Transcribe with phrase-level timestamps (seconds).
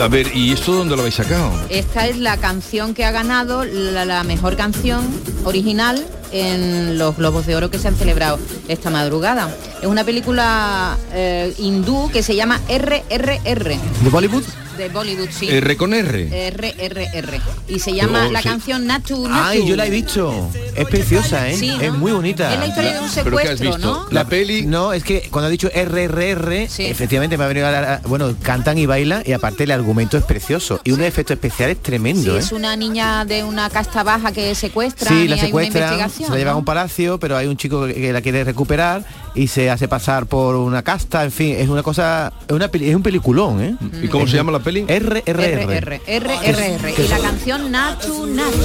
[0.00, 1.52] A ver, ¿y esto dónde lo habéis sacado?
[1.68, 5.04] Esta es la canción que ha ganado la, la mejor canción
[5.44, 9.54] original en los Globos de Oro que se han celebrado esta madrugada.
[9.82, 13.76] Es una película eh, hindú que se llama RRR.
[14.02, 14.44] ¿De Bollywood?
[14.80, 15.46] De Bollywood, sí.
[15.50, 16.50] R con R.
[16.50, 17.40] RRR.
[17.68, 18.48] Y se llama Pero, la sí.
[18.48, 19.30] canción Natu Natu.
[19.30, 20.48] Ay, yo la he visto.
[20.74, 21.54] Es preciosa, ¿eh?
[21.56, 21.82] Sí, ¿no?
[21.82, 22.50] Es muy bonita.
[22.54, 23.78] Es la historia de un ¿Pero qué has secuestro, visto?
[23.78, 24.06] ¿no?
[24.10, 24.64] La peli...
[24.64, 28.78] No, es que cuando ha dicho RRR, efectivamente me ha venido a la- Bueno, cantan
[28.78, 30.80] y bailan y aparte el argumento es precioso.
[30.84, 32.38] Y un efecto especial es Sí, tremendo, ¿eh?
[32.38, 36.26] es una niña de una casta baja que secuestra Sí, y la investigación.
[36.26, 36.58] se la llevan a ¿no?
[36.60, 40.26] un palacio, pero hay un chico que, que la quiere recuperar y se hace pasar
[40.26, 43.76] por una casta, en fin, es una cosa, es, una peli- es un peliculón, ¿eh?
[44.02, 44.69] ¿Y cómo se llama la peli?
[44.88, 45.22] RRR.
[45.26, 46.94] RR, RRR.
[47.04, 48.56] Y la canción Natu Natu.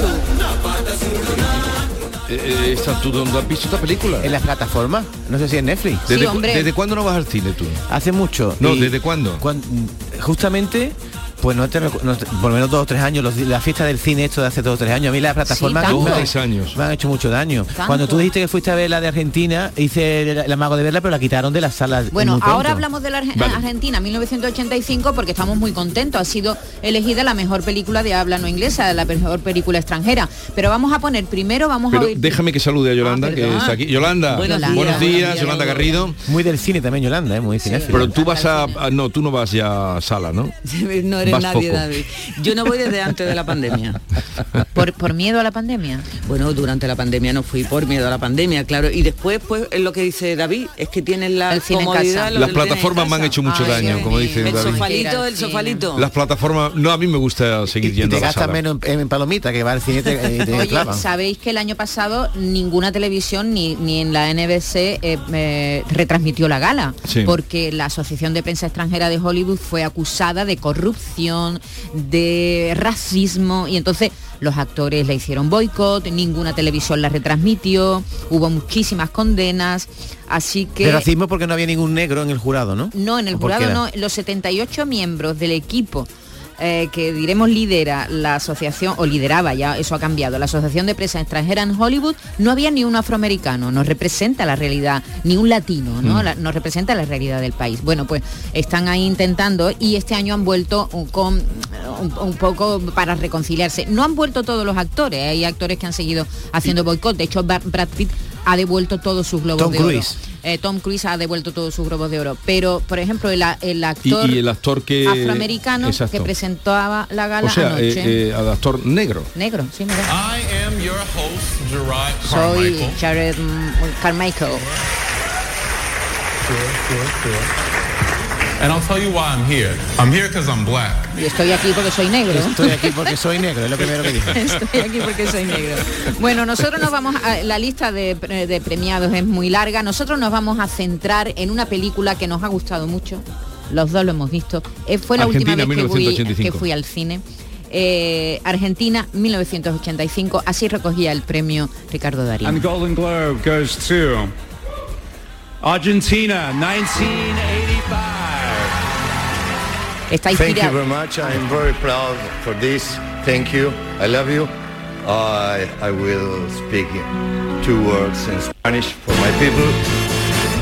[2.28, 4.18] Eh, eh, esta- ¿Tú dónde has visto esta película?
[4.24, 6.00] En las plataformas, no sé si en Netflix.
[6.08, 6.54] ¿Desde, Sí, hombre.
[6.56, 7.64] ¿Desde cuándo no vas al cine tú?
[7.88, 8.56] Hace mucho.
[8.58, 9.38] No, y ¿desde cuándo?
[9.38, 9.62] cuan-
[10.20, 10.92] justamente,
[11.40, 13.84] pues no te no te- por lo menos dos o tres años, los- la fiesta
[13.84, 16.00] del cine esto de hace dos o tres años, a mí las plataformas tanto.
[16.02, 16.76] me, años.
[16.76, 17.64] me han hecho mucho daño.
[17.64, 17.86] ¿Tanto?
[17.86, 20.82] Cuando tú dijiste que fuiste a ver la de Argentina, hice el, el amago de
[20.82, 22.10] verla, pero la quitaron de las salas.
[22.10, 23.54] Bueno, ahora hablamos de la Arge- Vale.
[23.54, 26.20] Argentina 1985 porque estamos muy contentos.
[26.20, 30.28] Ha sido elegida la mejor película de habla no inglesa, la mejor película extranjera.
[30.54, 32.16] Pero vamos a poner primero, vamos a oír.
[32.18, 33.56] déjame que salude a Yolanda, Ah, que perdón.
[33.58, 33.86] está aquí.
[33.86, 35.64] Yolanda, Buenos buenos días, días, buenos días, Yolanda Yolanda.
[35.64, 36.14] Garrido.
[36.28, 37.40] Muy del cine también, Yolanda, ¿eh?
[37.40, 37.92] muy cinéfila.
[37.92, 38.64] Pero tú vas a...
[38.64, 40.50] a- No, tú no vas ya a sala, ¿no?
[41.04, 41.80] No eres Vas nadie, poco.
[41.80, 42.04] David.
[42.42, 44.00] Yo no voy desde antes de la pandemia.
[44.74, 46.00] por, por miedo a la pandemia.
[46.28, 48.90] Bueno, durante la pandemia no fui por miedo a la pandemia, claro.
[48.90, 51.86] Y después, pues, es lo que dice David, es que tienen la El cine en
[51.86, 52.32] comodidad.
[52.32, 54.70] Las plataformas me han hecho mucho Ay, daño, como dice El David.
[54.72, 55.98] sofalito, el sofalito.
[55.98, 56.74] Las plataformas...
[56.74, 58.52] No, a mí me gusta seguir y yendo te a la gastas sala.
[58.52, 60.16] menos en, en palomita que va al cine te,
[60.52, 60.96] Oye, clavan.
[60.96, 66.48] sabéis que el año pasado ninguna televisión ni, ni en la NBC eh, eh, retransmitió
[66.48, 67.22] la gala, Sí.
[67.24, 71.15] porque la Asociación de Prensa Extranjera de Hollywood fue acusada de corrupción,
[71.94, 74.10] de racismo, y entonces
[74.40, 79.88] los actores le hicieron boicot, ninguna televisión la retransmitió, hubo muchísimas condenas,
[80.28, 80.86] así que...
[80.86, 82.90] De racismo porque no había ningún negro en el jurado, ¿no?
[82.94, 83.90] No, en el ¿O por qué jurado no.
[83.94, 86.06] Los 78 miembros del equipo
[86.58, 90.94] eh, que diremos lidera la asociación, o lideraba ya, eso ha cambiado, la Asociación de
[90.94, 95.48] Prensa Extranjera en Hollywood, no había ni un afroamericano, nos representa la realidad, ni un
[95.48, 96.20] latino, ¿no?
[96.20, 96.24] Mm.
[96.24, 97.82] La- nos representa la realidad del país.
[97.82, 98.22] Bueno, pues
[98.52, 101.34] están ahí intentando y este año han vuelto un- con
[102.00, 103.86] un, un poco para reconciliarse.
[103.86, 107.42] No han vuelto todos los actores, hay actores que han seguido haciendo boicot, de hecho
[107.42, 108.10] Brad Pitt
[108.46, 109.88] ha devuelto todos sus globos Tom de oro.
[109.88, 110.16] Cruise.
[110.44, 112.38] Eh, Tom Cruise ha devuelto todos sus globos de oro.
[112.46, 115.08] Pero, por ejemplo, el, actor y el actor que...
[115.08, 116.16] afroamericano Exacto.
[116.16, 118.00] que presentaba la gala O sea, anoche.
[118.00, 119.24] eh, eh, al actor negro.
[119.34, 119.98] Negro, sí, mira.
[119.98, 122.94] I am your host, Gerard Soy Carmichael.
[123.00, 124.52] Jared mm, Carmichael.
[128.62, 129.76] And I'll tell you why I'm here.
[129.98, 130.94] I'm here because I'm black.
[131.18, 132.32] Y estoy aquí porque soy negro.
[132.38, 134.30] Estoy aquí porque soy negro, es lo primero que dije.
[134.42, 135.76] Estoy aquí porque soy negro.
[136.20, 139.82] Bueno, nosotros nos vamos a, la lista de, pre- de premiados es muy larga.
[139.82, 143.20] Nosotros nos vamos a centrar en una película que nos ha gustado mucho.
[143.72, 144.62] Los dos lo hemos visto.
[144.86, 146.52] Eh, fue la Argentina, última vez que fui, 1985.
[146.52, 147.20] que fui al cine.
[147.70, 150.42] Eh, Argentina 1985.
[150.46, 152.46] Así recogía el premio Ricardo Darín.
[152.48, 154.28] And the Golden Globe goes to
[155.62, 157.55] Argentina, 1985.
[160.10, 161.18] Está Thank you very much.
[161.18, 162.96] I'm very proud for this.
[163.24, 163.72] Thank you.
[163.98, 164.46] I love you.
[165.06, 166.86] I, I will speak
[167.64, 169.66] two words in Spanish for my people.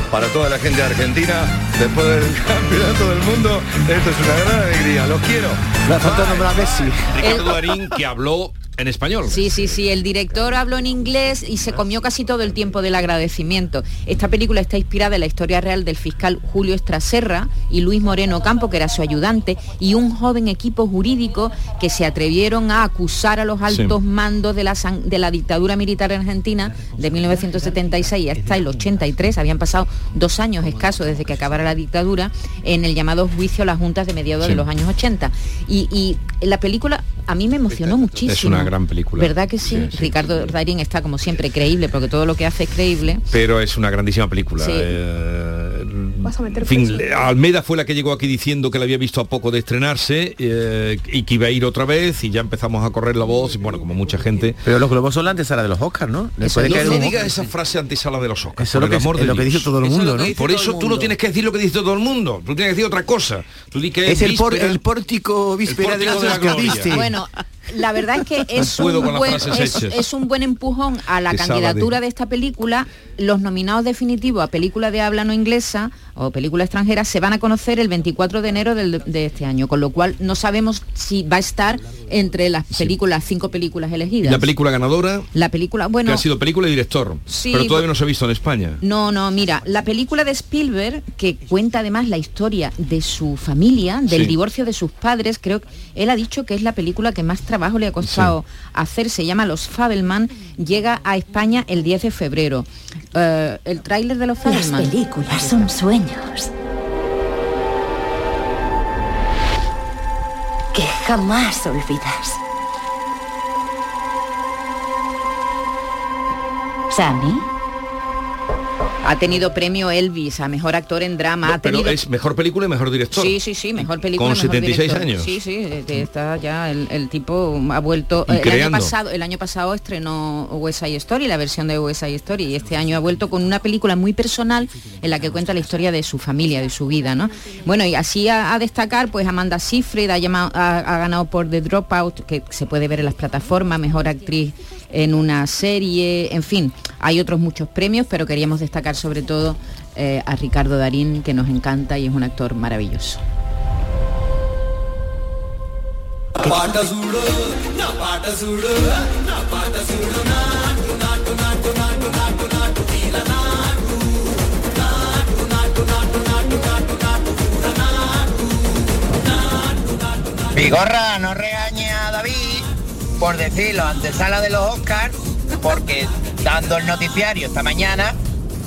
[0.09, 1.45] Para toda la gente de Argentina,
[1.79, 5.07] después del campeonato del mundo, esto es una gran alegría.
[5.07, 5.49] Los quiero.
[5.89, 6.83] Me ha faltado nombrar Messi.
[7.15, 9.25] Ricardo Darín, que habló en español.
[9.29, 12.81] Sí, sí, sí, el director habló en inglés y se comió casi todo el tiempo
[12.81, 13.83] del agradecimiento.
[14.05, 18.41] Esta película está inspirada en la historia real del fiscal Julio Estraserra y Luis Moreno
[18.41, 23.39] Campo, que era su ayudante, y un joven equipo jurídico que se atrevieron a acusar
[23.39, 24.73] a los altos mandos de la,
[25.05, 31.05] de la dictadura militar argentina de 1976 hasta el 83, habían pasado dos años escasos
[31.05, 32.31] desde que acabara la dictadura,
[32.63, 34.51] en el llamado juicio a las juntas de mediados Sí.
[34.51, 35.31] de los años 80.
[35.67, 38.55] Y, y la película a mí me emocionó muchísimo.
[38.65, 39.21] Gran película.
[39.21, 39.75] ¿Verdad que sí?
[39.75, 43.19] Sí, sí, Ricardo Darín está como siempre creíble, porque todo lo que hace es creíble.
[43.31, 44.65] Pero es una grandísima película.
[44.65, 44.71] Sí.
[44.73, 45.83] Eh,
[46.19, 48.97] vas a meter fin, le- Almeda fue la que llegó aquí diciendo que la había
[48.97, 52.41] visto a poco de estrenarse eh, y que iba a ir otra vez y ya
[52.41, 54.55] empezamos a correr la voz y bueno, como mucha gente.
[54.65, 56.31] Pero los globos son la antesala de los Oscars, ¿no?
[56.37, 58.69] No digas esa frase antesala de los Oscars.
[58.69, 60.17] Eso es por lo que- el amor es de lo que dice todo el mundo,
[60.17, 60.25] ¿no?
[60.35, 62.41] Por eso tú no tienes que decir lo que dice todo el mundo.
[62.45, 63.43] Tú tienes que decir otra cosa.
[63.69, 66.73] Tú di que Es el, por- el pórtico víspera de pórtico de la gloria.
[66.95, 67.27] Bueno,
[67.75, 72.07] la verdad es que es, un buen, es, un buen empujón a la candidatura de
[72.07, 72.87] esta película.
[73.17, 77.39] Los nominados definitivos a película de habla no inglesa o película extranjera se van a
[77.39, 81.23] conocer el 24 de enero del- de este año, con lo cual no sabemos si
[81.23, 81.79] va a estar
[82.09, 84.31] entre las películas, cinco películas Y elegidas.
[84.31, 87.17] la película ganadora, La película, bueno, que ha sido película y director.
[87.25, 88.77] Sí, pero todavía bu- no se ha visto en España.
[88.81, 93.99] No, no, mira, la película de Spielberg, que cuenta además la historia de su familia,
[94.01, 94.27] del Sí.
[94.27, 97.41] divorcio de sus padres, creo que él ha dicho que es la película que más
[97.41, 102.11] trabajo le ha costado hacer, se llama Los Fabelman, llega a España el 10 de
[102.11, 102.65] febrero.
[103.17, 106.51] Eh, el tráiler de Los Las películas son sueños.
[110.73, 112.33] Que jamás olvidas.
[116.91, 117.39] Sammy,
[119.05, 121.53] Ha tenido premio Elvis a mejor actor en drama.
[121.55, 123.23] ha pero es mejor película y mejor director.
[123.23, 124.29] Sí, sí, sí, mejor película.
[124.29, 125.01] Con mejor 76 director.
[125.01, 125.23] años.
[125.23, 128.25] Sí, sí, eh, está ya el, el tipo ha vuelto.
[128.27, 132.01] Y el año pasado, el año pasado estrenó West Side Story, la versión de West
[132.01, 134.69] Side Story, y este año ha vuelto con una película muy personal
[135.01, 137.29] en la que cuenta la historia de su familia, de su vida, ¿no?
[137.65, 141.49] Bueno, y así a, a destacar, pues Amanda Seyfried ha, llamado- ha- ha ganado por
[141.49, 144.53] The Dropout, que se puede ver en las plataformas, mejor actriz
[144.95, 149.57] en una serie, en fin, hay otros muchos premios, pero queríamos destacar sobre todo
[149.97, 153.19] eh, a Ricardo Darín, que nos encanta y es un actor maravilloso.
[170.55, 171.33] Vigorra, no
[173.25, 175.15] por decirlo antesala de los Oscars,
[175.59, 176.07] porque
[176.43, 178.13] dando el noticiario esta mañana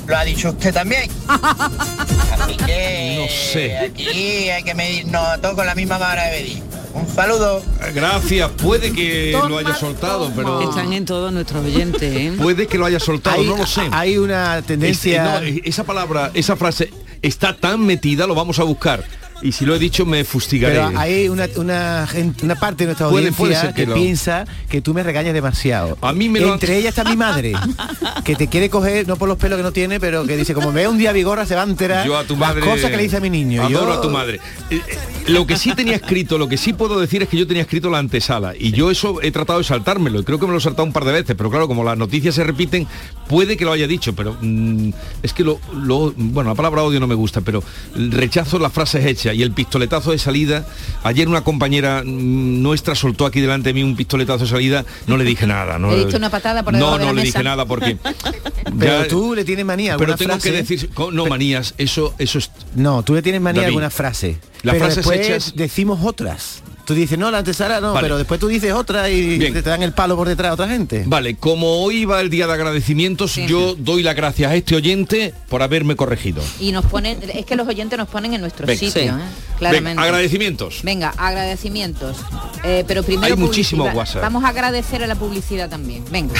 [0.05, 1.09] lo ha dicho usted también.
[1.29, 3.77] Así que No sé.
[3.77, 6.63] aquí hay que medirnos a todos con la misma vara de medir.
[6.93, 7.63] Un saludo.
[7.95, 12.33] Gracias, puede que lo haya soltado, pero Están en todos nuestros oyentes, ¿eh?
[12.37, 13.87] puede que lo haya soltado, Hay, no lo sé.
[13.93, 15.37] hay una tendencia...
[15.41, 16.91] Es- no, esa palabra, esa frase
[17.21, 19.05] está tan metida, lo vamos a buscar.
[19.41, 20.75] Y si lo he dicho, me fustigaré.
[20.75, 24.93] Pero hay una, una, gente- una parte de nuestra audiencia puede que, piensa que tú
[24.93, 25.97] me regañas demasiado.
[26.01, 27.53] A mí me lo Entre ellas está mi madre,
[28.25, 30.71] que te quiere coger, no por los pelos que no tiene, pero que dice, como
[30.71, 32.61] me ve un día vigorra, se va a enterar Yo a tu las madre.
[32.61, 33.63] cosas que le dice a mi niño.
[33.63, 34.39] Adoro Yo- a tu madre.
[34.69, 34.97] Eh, eh,
[35.27, 37.89] Lo que sí tenía escrito, lo que sí puedo decir es que yo tenía escrito
[37.89, 38.53] la antesala.
[38.59, 40.19] Y yo eso he tratado de saltármelo.
[40.19, 41.35] Y creo que me lo he saltado un par de veces.
[41.37, 42.87] Pero claro, como las noticias se repiten,
[43.27, 44.13] puede que lo haya dicho.
[44.15, 44.89] Pero mm,
[45.23, 47.63] es que lo, lo- Bueno, la palabra odio no me gusta, pero
[47.95, 50.65] rechazo las frases hechas y el pistoletazo de salida.
[51.03, 54.85] Ayer una compañera mm, nuestra soltó aquí delante de mí un pistoletazo de salida.
[55.07, 55.77] No le dije nada.
[55.79, 57.23] No, Le diste una patada por No, de no la le mesa.
[57.25, 57.97] dije nada porque.
[58.79, 60.51] Pero ya- tú le tienes manía a pero tengo frase.
[60.51, 63.75] que decir, co- no manías, eso, eso es No, tú le tienes manía a David,
[63.75, 64.37] alguna frase.
[64.63, 66.61] las pero frases después hechas- decimos otras.
[66.89, 68.05] Tú dices, no, la antesala no, Vale.
[68.05, 69.53] pero después tú dices otra y Bien.
[69.53, 71.03] te dan el palo por detrás a otra gente.
[71.05, 75.35] Vale, como hoy va el día de agradecimientos, yo doy las gracias a este oyente
[75.49, 76.41] por haberme corregido.
[76.59, 78.79] Y nos ponen, es que los oyentes nos ponen en nuestro Venga.
[78.79, 79.07] sitio, Sí.
[79.07, 79.79] ¿eh?
[79.81, 80.79] Venga, agradecimientos.
[80.81, 82.17] Venga, agradecimientos.
[82.63, 83.83] Eh, pero primero Hay muchísimo.
[83.85, 84.23] WhatsApp.
[84.23, 86.03] Vamos a agradecer a la publicidad también.
[86.09, 86.33] Venga,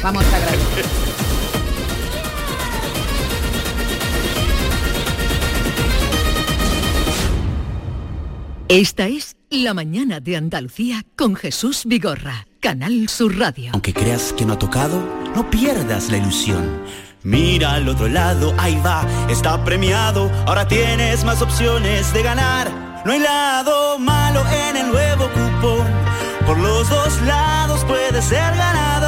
[0.00, 0.84] vamos a agradecer.
[8.68, 13.70] Esta es La mañana de Andalucía con Jesús Vigorra, Canal Sur Radio.
[13.72, 15.02] Aunque creas que no ha tocado,
[15.34, 16.82] no pierdas la ilusión.
[17.22, 20.30] Mira al otro lado, ahí va, está premiado.
[20.46, 23.02] Ahora tienes más opciones de ganar.
[23.06, 25.86] No hay lado malo en el nuevo cupón.
[26.44, 29.07] Por los dos lados puedes ser ganador.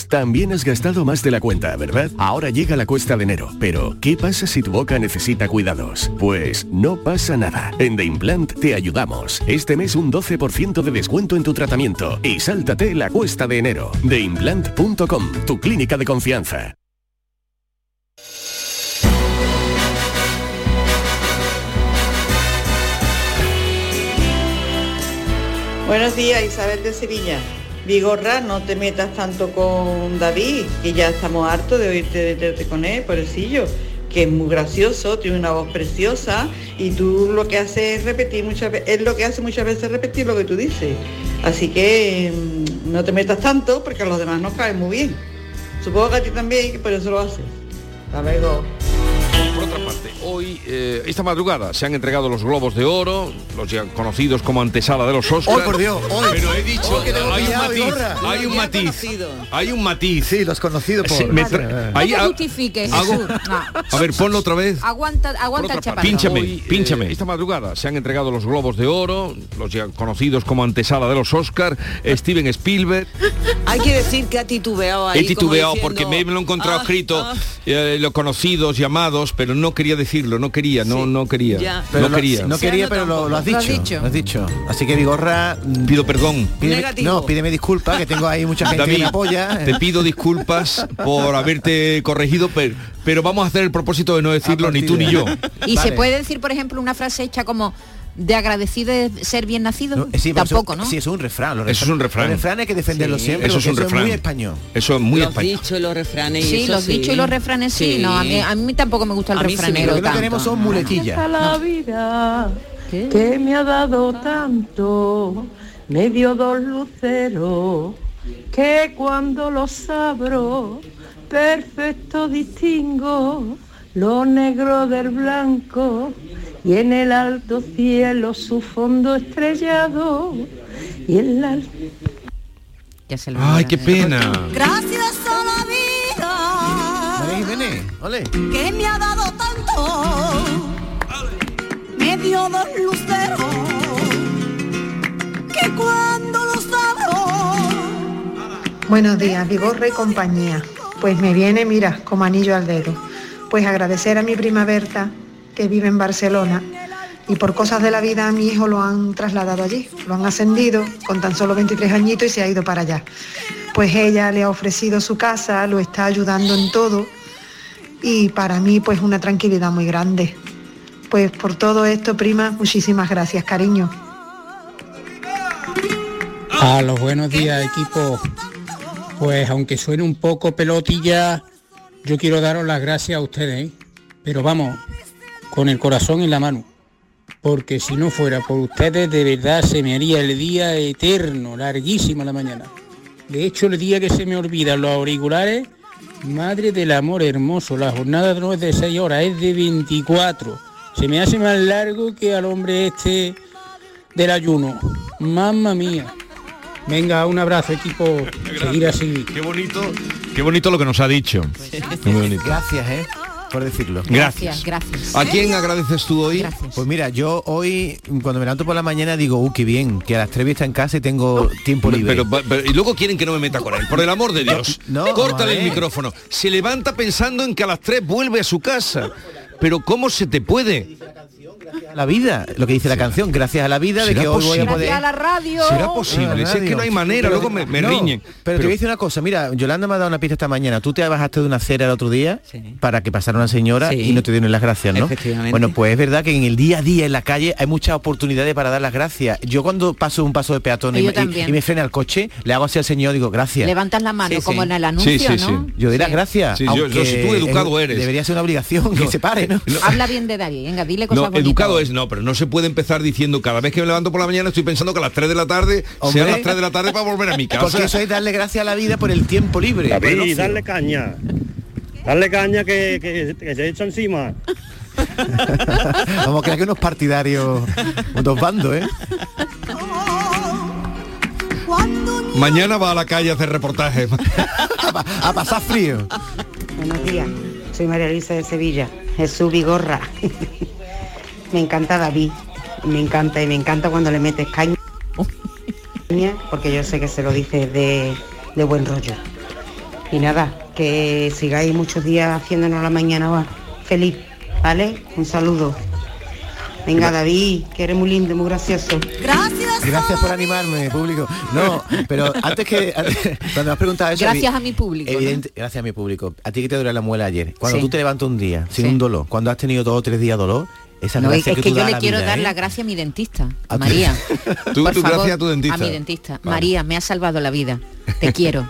[0.07, 2.11] también has gastado más de la cuenta, ¿verdad?
[2.17, 3.49] Ahora llega la cuesta de enero.
[3.59, 6.11] Pero, ¿qué pasa si tu boca necesita cuidados?
[6.19, 7.71] Pues no pasa nada.
[7.79, 9.41] En The Implant te ayudamos.
[9.47, 12.19] Este mes un 12% de descuento en tu tratamiento.
[12.23, 13.91] Y sáltate la cuesta de enero.
[14.07, 16.75] TheImplant.com, tu clínica de confianza.
[25.87, 27.60] Buenos días, Isabel de Sevilla.
[27.85, 33.03] Vigorra, no te metas tanto con David, que ya estamos hartos de oírte con él,
[33.03, 33.65] pobrecillo,
[34.09, 36.47] que es muy gracioso, tiene una voz preciosa
[36.77, 39.89] y tú lo que haces es repetir muchas veces, es lo que hace muchas veces
[39.89, 40.95] repetir lo que tú dices.
[41.43, 45.15] Así que mm, no te metas tanto porque a los demás nos cae muy bien.
[45.83, 47.45] Supongo que a ti también, que por eso lo haces.
[48.07, 48.80] Hasta luego.
[49.61, 53.69] Por otra parte, hoy, eh, esta madrugada, se han entregado los Globos de Oro, los
[53.69, 55.57] ya conocidos como antesala de los Oscars.
[55.57, 56.25] Hoy, por Dios, hoy.
[56.31, 59.05] Pero he dicho, Hoy que tengo hay, un matiz, hay un matiz,
[59.51, 60.25] hay un matiz.
[60.27, 61.17] Sí, los conocidos por...
[61.17, 63.27] Sí, me tra- No ahí te ha- justifiques, hago-.
[63.27, 63.61] No.
[63.91, 64.79] A ver, ponlo otra vez.
[64.83, 66.09] Aguanta, aguanta el chaparrón.
[66.09, 67.11] Pínchame, pínchame.
[67.11, 71.15] esta madrugada se han entregado los Globos de Oro, los ya conocidos como antesala de
[71.15, 73.07] los Oscar, Steven Spielberg.
[73.67, 75.19] Hay que decir que ha titubeado ahí.
[75.19, 77.33] He titubeado como porque me lo he encontrado "Ah, escrito, ah".
[77.65, 81.57] eh, los conocidos, llamados, pero no quería decirlo, no quería, no, no quería.
[81.59, 81.83] ya.
[81.91, 82.45] Pero no lo- quería.
[82.47, 83.79] No quería, pero lo, lo has Lo has dicho.
[83.81, 83.99] dicho.
[84.01, 84.45] Lo has dicho.
[84.69, 85.57] Así que Vigorra...
[85.87, 86.47] Pido perdón.
[86.59, 87.11] Pídeme, Negativo.
[87.13, 89.63] no, pídeme disculpas, que tengo ahí mucha gente que me apoya.
[89.65, 94.31] te pido disculpas por haberte corregido, pero, pero vamos a hacer el propósito de no
[94.31, 95.25] decirlo ni tú ni yo.
[95.65, 97.73] Y se puede decir, por ejemplo, una frase hecha como
[98.15, 99.95] de agradecido de ser bien nacido.
[99.95, 100.85] No, sí, pero Tampoco, eso, ¿no?
[100.89, 101.57] Sí, eso es un refrán.
[101.57, 102.25] los Eso es un refrán.
[102.27, 103.25] Los refranes hay que defenderlos Sí.
[103.27, 103.47] siempre.
[103.47, 104.01] Eso es un refrán.
[104.03, 104.55] muy español.
[104.73, 105.51] Eso es muy los español.
[105.61, 106.45] dichos y los refranes.
[106.45, 106.91] y Sí, eso los sí.
[106.93, 107.97] dichos y los refranes sí.
[107.99, 109.95] No, a mí, a mí tampoco me gusta el A mí sí me refranero Lo
[109.95, 110.17] que no tanto.
[110.19, 111.29] tenemos son muletillas.
[111.31, 112.51] la vida
[112.91, 115.45] que me ha dado tanto,
[115.87, 117.95] me dio dos luceros,
[118.51, 120.81] que cuando los abro,
[121.29, 123.57] perfecto distingo
[123.93, 126.11] lo negro del blanco
[126.63, 130.33] y en el alto cielo su fondo estrellado
[131.07, 131.57] y en la
[133.09, 134.31] Ya se lo Ay, qué pena.
[134.53, 138.23] Gracias a la vida Jiménez, ole.
[138.23, 140.43] que me ha dado tanto,
[141.97, 143.39] me dio dos luceros,
[145.53, 147.55] que cuando los abro,
[148.87, 150.61] Buenos días, Vigorra y compañía.
[150.99, 152.93] Pues me viene, mira, como anillo al dedo.
[153.49, 155.09] Pues agradecer a mi prima Berta,
[155.67, 156.61] vive en Barcelona,
[157.27, 160.25] y por cosas de la vida a mi hijo lo han trasladado allí, lo han
[160.25, 163.03] ascendido con tan solo 23 añitos y se ha ido para allá.
[163.73, 167.05] Pues ella le ha ofrecido su casa, lo está ayudando en todo
[168.01, 170.35] y para mí pues una tranquilidad muy grande.
[171.09, 173.89] Pues por todo esto, prima, muchísimas gracias, cariño.
[176.59, 178.19] A los buenos días, equipo.
[179.19, 181.43] Pues aunque suene un poco pelotilla,
[182.03, 183.71] yo quiero daros las gracias a ustedes, ¿eh?
[184.23, 184.77] pero vamos,
[185.51, 186.63] con el corazón en la mano.
[187.41, 192.23] Porque si no fuera por ustedes, de verdad se me haría el día eterno, larguísimo
[192.23, 192.65] la mañana.
[193.29, 195.67] De hecho, el día que se me olvidan los auriculares,
[196.23, 200.59] madre del amor hermoso, la jornada no es de 6 horas, es de 24.
[200.97, 203.33] Se me hace más largo que al hombre este
[204.15, 204.79] del ayuno.
[205.19, 206.13] Mamma mía.
[206.87, 208.17] Venga, un abrazo equipo.
[208.59, 209.25] Seguir así.
[209.33, 209.81] Qué bonito,
[210.35, 211.41] qué bonito lo que nos ha dicho.
[212.05, 212.43] Muy bonito.
[212.45, 213.05] Gracias, ¿eh?
[213.51, 214.03] Por decirlo.
[214.07, 214.63] Gracias.
[214.63, 215.15] gracias.
[215.15, 216.45] ¿A quién agradeces tú hoy?
[216.73, 220.15] Pues mira, yo hoy, cuando me levanto por la mañana, digo, uh, qué bien, que
[220.15, 222.15] a las 3 voy a estar en casa y tengo tiempo libre.
[222.15, 223.87] Pero, pero- y luego quieren que no me meta con él.
[223.89, 224.79] Por el amor de Dios.
[224.87, 226.13] No, no, Córtale el micrófono.
[226.29, 229.09] Se levanta pensando en que a las 3 vuelve a su casa.
[229.59, 230.97] Pero ¿cómo se te puede?
[231.95, 234.33] La vida, lo que dice la canción, gracias a la vida de ¿Será que hoy
[234.43, 234.65] voy a posible?
[234.71, 234.87] poder...
[234.87, 235.63] Gracias a la radio.
[235.67, 236.45] ¿Será posible?
[236.45, 238.21] Si es que no hay manera, Pero- luego me, me no, riñen.
[238.43, 240.47] Pero, te voy a decir una cosa, mira, Yolanda me ha dado una pista esta
[240.47, 240.81] mañana.
[240.81, 242.39] Tú te bajaste de una acera el otro día
[242.79, 243.99] para que pasara una señora Sí.
[244.01, 245.05] y no te dieron las gracias, ¿no?
[245.05, 245.51] Efectivamente.
[245.51, 247.95] Bueno, pues es verdad que en el día a día en la calle hay muchas
[247.95, 249.39] oportunidades para dar las gracias.
[249.41, 251.49] Yo cuando paso un paso de peatón y, me- y- también.
[251.49, 253.67] y me frena el coche, le hago así al señor, digo, gracias.
[253.67, 254.65] Levantas la mano Sí, como sí.
[254.67, 255.65] en el anuncio, Sí, sí, ¿no?
[255.67, 255.73] sí.
[255.77, 256.11] Yo doy las Sí.
[256.13, 256.57] gracias.
[256.57, 257.97] Sí, yo- si tú educado es- eres.
[257.99, 259.61] Debería ser una obligación que se pare, ¿no?
[259.83, 261.41] Habla bien de David, venga, dile cosas bonitas.
[261.79, 264.27] Es no, pero no se puede empezar diciendo cada vez que me levanto por la
[264.27, 266.21] mañana estoy pensando que a las 3 de la tarde Hombre.
[266.23, 267.61] sean las 3 de la tarde para volver a mi casa.
[267.63, 269.89] Porque eso es darle gracias a la vida por el tiempo libre.
[269.89, 271.15] David, dale caña.
[272.05, 274.33] Dale caña que, que- que se echa encima.
[276.25, 277.61] Vamos a crear que unos partidarios,
[278.23, 278.87] dos bandos, ¿eh?
[282.35, 284.09] Mañana va a la calle a hacer reportajes.
[285.21, 286.07] a pasar frío.
[286.77, 287.27] Buenos días,
[287.71, 290.01] soy María Luisa de Sevilla, Jesús Vigorra.
[291.53, 292.31] Me encanta David,
[292.83, 294.75] me encanta y me encanta cuando le metes caña,
[296.49, 298.13] porque yo sé que se lo dices de,
[298.55, 299.13] de buen rollo.
[300.11, 303.45] Y nada, que sigáis muchos días haciéndonos la mañana va,
[303.85, 304.15] feliz,
[304.61, 305.03] ¿vale?
[305.15, 305.73] Un saludo.
[306.85, 308.99] Venga, David, que eres muy lindo, muy gracioso.
[309.21, 309.85] Gracias.
[309.85, 311.27] Gracias por animarme, público.
[311.53, 315.11] No, pero antes que antes- cuando me has preguntado eso, Gracias a mi público.
[315.11, 315.17] ¿no?
[315.19, 316.33] evidente- gracias a mi público.
[316.43, 317.53] A ti que te duele la muela ayer.
[317.59, 317.81] Cuando Sí.
[317.83, 318.91] tú te levantas un día sin Sí.
[318.91, 320.67] un dolor, cuando has tenido dos o tres días dolor,
[321.01, 322.43] esa No, es que, yo le quiero vida, dar ¿eh?
[322.43, 324.15] la gracia a mi dentista, A María.
[324.73, 325.75] Tú- Por tu favor, gracia a tu dentista.
[325.75, 326.33] A mi dentista.
[326.43, 326.55] Vale.
[326.55, 327.79] María, me ha salvado la vida.
[328.19, 328.67] Te quiero.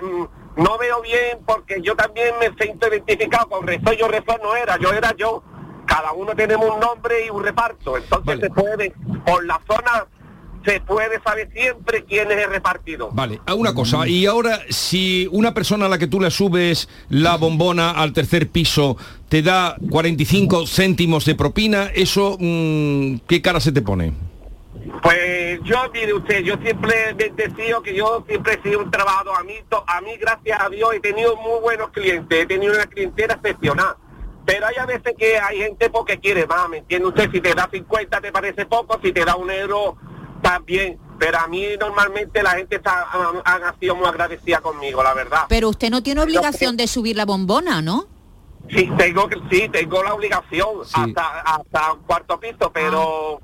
[0.00, 4.56] mm, no veo bien porque yo también me siento identificado con Resort, yo Resort no
[4.56, 5.42] era, yo era yo.
[5.86, 8.92] Cada uno tenemos un nombre y un reparto, entonces se puede,
[9.26, 10.06] por la zona
[10.64, 13.10] se puede saber siempre quién es el repartidor.
[13.12, 14.06] Vale, a una cosa.
[14.06, 18.48] Y ahora, si una persona a la que tú le subes la bombona al tercer
[18.48, 18.96] piso
[19.28, 24.12] te da 45 céntimos de propina, eso, mm, ¿qué cara se te pone?
[25.02, 29.36] Pues yo, mire usted, yo siempre me decido que yo siempre he sido un trabajador.
[29.36, 29.54] A mí,
[29.86, 33.96] a mí, gracias a Dios, he tenido muy buenos clientes, he tenido una clientela excepcional.
[34.46, 37.30] Pero hay a veces que hay gente porque quiere más, ¿me entiende usted?
[37.32, 39.96] Si te da 50 te parece poco, si te da un euro
[40.40, 41.00] también.
[41.18, 45.46] Pero a mí normalmente la gente está, han, han sido muy agradecida conmigo, la verdad.
[45.48, 48.06] Pero usted no tiene obligación de subir la bombona, ¿no?
[48.70, 53.40] Sí, tengo que, sí, tengo la obligación hasta hasta un cuarto piso, pero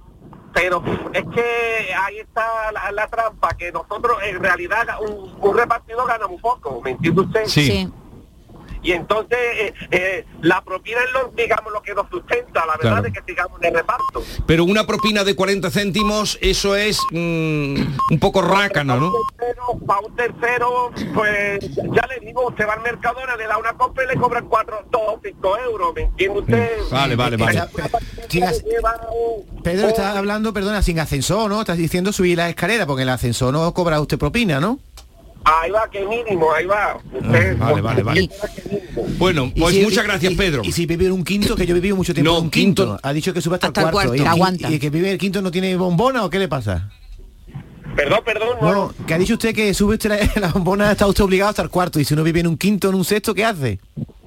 [0.53, 0.83] pero
[1.13, 6.27] es que ahí está la, la trampa que nosotros en realidad un, un repartidor gana
[6.27, 7.45] muy poco, ¿me entiende usted?
[7.47, 7.67] Sí.
[7.67, 7.93] Sí.
[8.89, 13.03] Y entonces eh, eh, la propina es lo, digamos, lo que nos sustenta, la verdad
[13.03, 13.07] Claro.
[13.07, 14.23] es que sigamos en el reparto.
[14.47, 17.81] Pero una propina de 40 céntimos, eso es mm,
[18.13, 19.13] un poco rácano, ¿no?
[19.87, 24.05] Para un tercero, pues ya le digo, usted va al Mercadona, le da una compra
[24.05, 26.79] y le cobran cuatro, dos o cinco euros, ¿me entiende usted?
[26.91, 27.63] Vale, vale, vale.
[28.29, 28.65] Sigas-
[29.63, 31.61] Pedro está hablando, perdona, sin ascensor, ¿no?
[31.61, 34.79] Estás diciendo subir la escalera, porque en el ascensor no cobra usted propina, ¿no?
[35.45, 36.99] Ahí va, que mínimo, ahí va.
[37.13, 38.31] Usted- Vale, vale, vale.
[39.19, 40.63] Bueno, pues si- muchas gracias, y- Pedro.
[40.65, 42.51] Y si vive en un quinto, que yo he vivido mucho tiempo No, en un
[42.51, 44.15] quinto, quinto- ha dicho que sube hasta, Hasta el el cuarto.
[44.15, 44.69] ¿Y, el Aguanta.
[44.69, 46.91] quin- ¿Y el que vive en el quinto no tiene bombona o qué le pasa?
[47.97, 51.25] Perdón, perdón, No, que ha dicho usted que sube usted la, la bombona, está usted
[51.25, 51.99] obligado hasta el cuarto.
[51.99, 53.81] Y si uno vive en un quinto o en un sexto, ¿qué hace?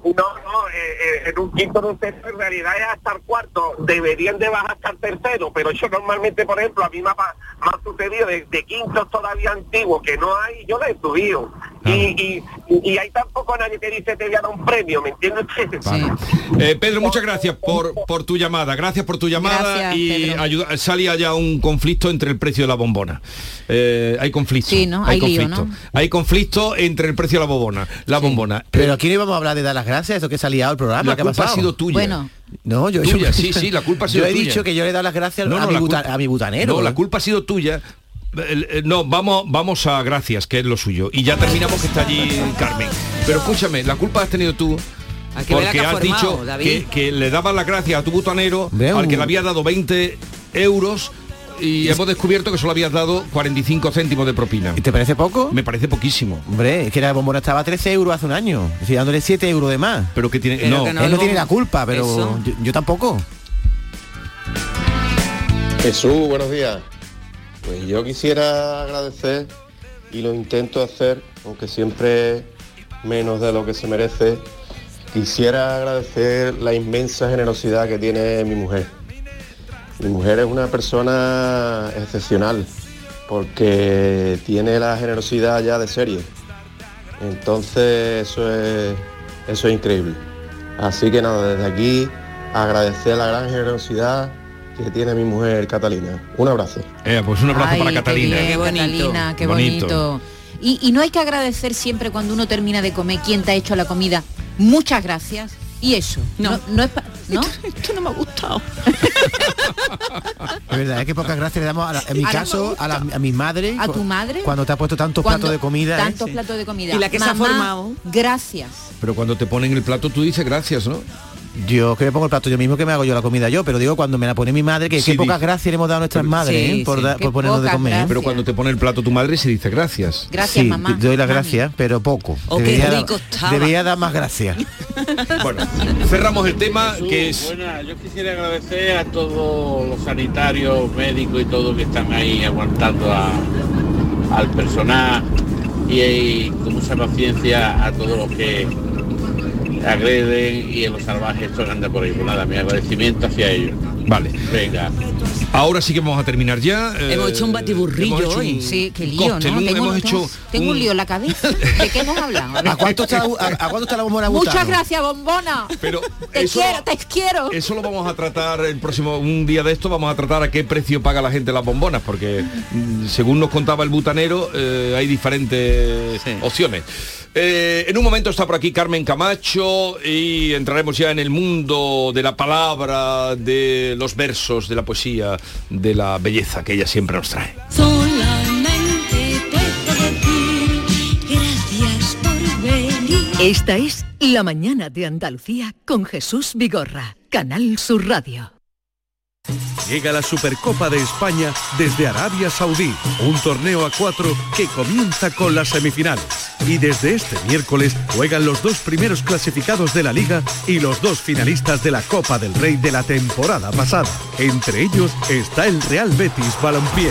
[0.04, 3.76] No, no, eh, eh, en un quinto, en un en realidad es hasta el cuarto,
[3.78, 7.34] deberían de bajar hasta el tercero, pero yo normalmente, por ejemplo, a mí me ha,
[7.84, 11.52] sucedido de, de quintos todavía antiguos que no hay, yo lo he subido.
[11.84, 12.42] Y, y,
[12.84, 15.44] y ahí tampoco nadie te dice te voy a dar un premio, ¿me entiendes?
[16.58, 18.74] Eh, Pedro, muchas gracias por, por tu llamada.
[18.76, 22.68] Gracias por tu llamada Gracias, y ayuda, salía ya un conflicto entre el precio de
[22.68, 23.20] la bombona.
[23.68, 24.70] Eh, hay conflicto.
[24.70, 25.04] Sí, ¿no?
[25.06, 25.64] Hay lío, conflicto.
[25.66, 25.74] ¿no?
[25.92, 27.88] Hay conflicto entre el precio de la bombona.
[28.06, 28.64] La bombona.
[28.70, 30.72] Pero aquí no íbamos a hablar de dar las gracias, eso que se ha liado
[30.72, 31.02] el programa.
[31.10, 31.56] La ¿qué culpa ha pasado?
[31.60, 31.94] sido tuya.
[31.94, 32.30] Bueno.
[32.64, 34.44] No, yo, Tuya, yo- sí, sí, la culpa ha sido Yo he tuya.
[34.44, 36.18] dicho que yo le he dado las gracias No, a, mi la buta- culpa- a
[36.18, 36.74] mi butanero.
[36.74, 37.80] No, la culpa ha sido tuya.
[38.84, 41.10] No, vamos, vamos a gracias, que es lo suyo.
[41.12, 42.88] Y ya terminamos que está allí Carmen.
[43.26, 44.78] Pero escúchame, la culpa has tenido tú.
[45.34, 46.64] La Porque que ha has formado, dicho David.
[46.64, 49.62] que, que le dabas las gracias a tu butanero Veo al que le había dado
[49.62, 50.18] 20
[50.52, 51.10] euros
[51.58, 54.74] y hemos descubierto que solo habías dado 45 céntimos de propina.
[54.76, 55.50] ¿Y te parece poco?
[55.52, 56.40] Me parece poquísimo.
[56.48, 58.68] Hombre, es que la bombona estaba a 13 euros hace un año.
[58.80, 60.06] Estoy dándole 7 euros de más.
[60.14, 60.56] Pero que tiene...
[60.58, 63.16] Pero no, que no, Él no tiene la culpa, pero yo, yo tampoco.
[65.82, 66.78] Jesús, buenos días.
[67.64, 69.46] Pues yo quisiera agradecer
[70.10, 72.44] y lo intento hacer, aunque siempre
[73.04, 74.38] menos de lo que se merece.
[75.12, 78.86] Quisiera agradecer la inmensa generosidad que tiene mi mujer.
[79.98, 82.66] Mi mujer es una persona excepcional
[83.28, 86.20] porque tiene la generosidad ya de serie.
[87.20, 88.94] Entonces eso es,
[89.48, 90.14] eso es increíble.
[90.78, 92.08] Así que nada, desde aquí
[92.52, 94.30] agradecer la gran generosidad
[94.76, 96.22] que tiene mi mujer Catalina.
[96.36, 96.80] Un abrazo.
[97.04, 98.36] Eh, pues un abrazo Ay, para qué Catalina.
[98.36, 98.78] bien, Qué bonito.
[98.82, 99.86] Catalina, qué Bonito.
[99.86, 100.20] bonito.
[100.60, 103.54] Y, y no hay que agradecer siempre cuando uno termina de comer quién te ha
[103.54, 104.22] hecho la comida.
[104.58, 105.52] Muchas gracias.
[105.80, 106.20] Y eso.
[106.38, 106.90] No, no, es
[107.28, 107.40] ¿no?
[107.64, 108.62] Esto no me ha gustado.
[110.70, 112.96] Es verdad, es que pocas gracias le damos, a la- en mi caso, a, la-
[113.12, 113.76] a mi madre.
[113.78, 114.42] ¿A tu madre?
[114.42, 115.96] Cuando te ha puesto tantos Cuando- platos de comida.
[115.96, 116.02] ¿eh?
[116.04, 116.94] Tantos platos de comida.
[116.94, 117.92] Y la que se ha Mamá, formado.
[118.04, 118.68] Gracias.
[119.00, 121.00] Pero cuando te ponen el plato tú dices gracias, ¿no?
[121.66, 123.62] Yo que me pongo el plato yo mismo que me hago yo la comida yo,
[123.62, 125.86] pero digo cuando me la pone mi madre, que Sí, qué pocas gracias le hemos
[125.86, 126.84] dado a nuestras madres sí, ¿eh?
[126.84, 127.04] por, sí.
[127.04, 127.92] da- Qué por ponernos de comer.
[127.92, 127.96] ¿eh?
[127.96, 128.08] gracias.
[128.08, 130.28] Pero cuando te pone el plato tu madre se dice gracias.
[130.32, 130.96] Gracias, sí, mamá.
[130.98, 132.38] doy las gracias, pero poco.
[132.48, 133.52] Oh, qué debería, rico dar, estaba.
[133.52, 134.56] debería dar más gracias.
[135.42, 135.62] Bueno,
[136.08, 137.44] cerramos el tema Jesús, que es...
[137.46, 143.10] buena, yo quisiera agradecer a todos los sanitarios, médicos y todos que están ahí aguantando
[143.12, 143.30] a-
[144.36, 145.22] al personal
[145.88, 148.66] y, y con mucha paciencia a todos los que
[149.86, 152.12] agreden y en los salvajes que andan por ahí.
[152.12, 153.74] Pues nada, mi agradecimiento hacia ellos.
[154.06, 154.30] Vale.
[154.52, 154.90] Venga.
[155.54, 156.94] Ahora sí que vamos a terminar ya.
[156.98, 158.52] Hemos hecho un batiburrillo hemos hecho hoy.
[158.54, 159.58] un- Sí, qué lío, cóctel, ¿no?
[159.58, 161.50] un- tengo hemos hecho tengo un un- lío en la cabeza.
[161.50, 162.56] ¿De qué hemos hablado?
[162.58, 162.72] A ver.
[162.72, 164.68] ¿A cuánto está, la- a, a cuánto está la bombona Muchas butano?
[164.70, 165.66] gracias, bombona.
[165.80, 166.00] Pero
[166.32, 167.52] Te eso- quiero, te quiero.
[167.52, 170.50] Eso lo vamos a tratar el próximo, un día de esto vamos a tratar a
[170.50, 174.94] qué precio paga la gente las bombonas, porque mm, según nos contaba el butanero, eh,
[174.96, 176.82] hay diferentes opciones.
[177.34, 182.12] Eh, en un momento está por aquí Carmen Camacho y entraremos ya en el mundo
[182.14, 185.38] de la palabra, de los versos, de la poesía,
[185.70, 187.54] de la belleza que ella siempre nos trae.
[187.70, 190.80] Solamente puedo decir
[191.28, 193.30] gracias por venir.
[193.40, 198.51] Esta es La mañana de Andalucía con Jesús Vigorra, Canal Sur Radio.
[199.92, 205.54] Llega la Supercopa de España desde Arabia Saudí, un torneo a cuatro que comienza con
[205.54, 206.24] las semifinales.
[206.66, 211.20] Y desde este miércoles juegan los dos primeros clasificados de la liga y los dos
[211.20, 214.08] finalistas de la Copa del Rey de la temporada pasada.
[214.38, 217.10] Entre ellos está el Real Betis Balompié.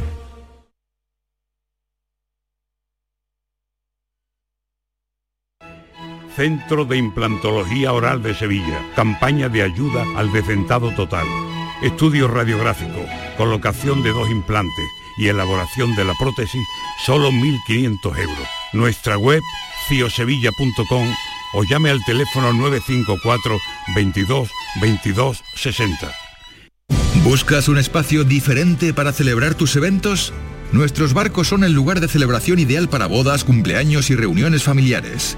[6.35, 8.81] Centro de Implantología Oral de Sevilla.
[8.95, 11.25] Campaña de ayuda al decentado total.
[11.81, 13.05] estudio radiográfico,
[13.37, 14.85] colocación de dos implantes
[15.17, 16.61] y elaboración de la prótesis,
[17.05, 18.47] solo 1.500 euros.
[18.73, 19.41] Nuestra web,
[19.87, 21.07] ciosevilla.com
[21.53, 23.57] o llame al teléfono 954
[23.95, 24.49] 22
[24.81, 26.11] 22 60.
[27.23, 30.33] ¿Buscas un espacio diferente para celebrar tus eventos?
[30.71, 35.37] Nuestros barcos son el lugar de celebración ideal para bodas, cumpleaños y reuniones familiares.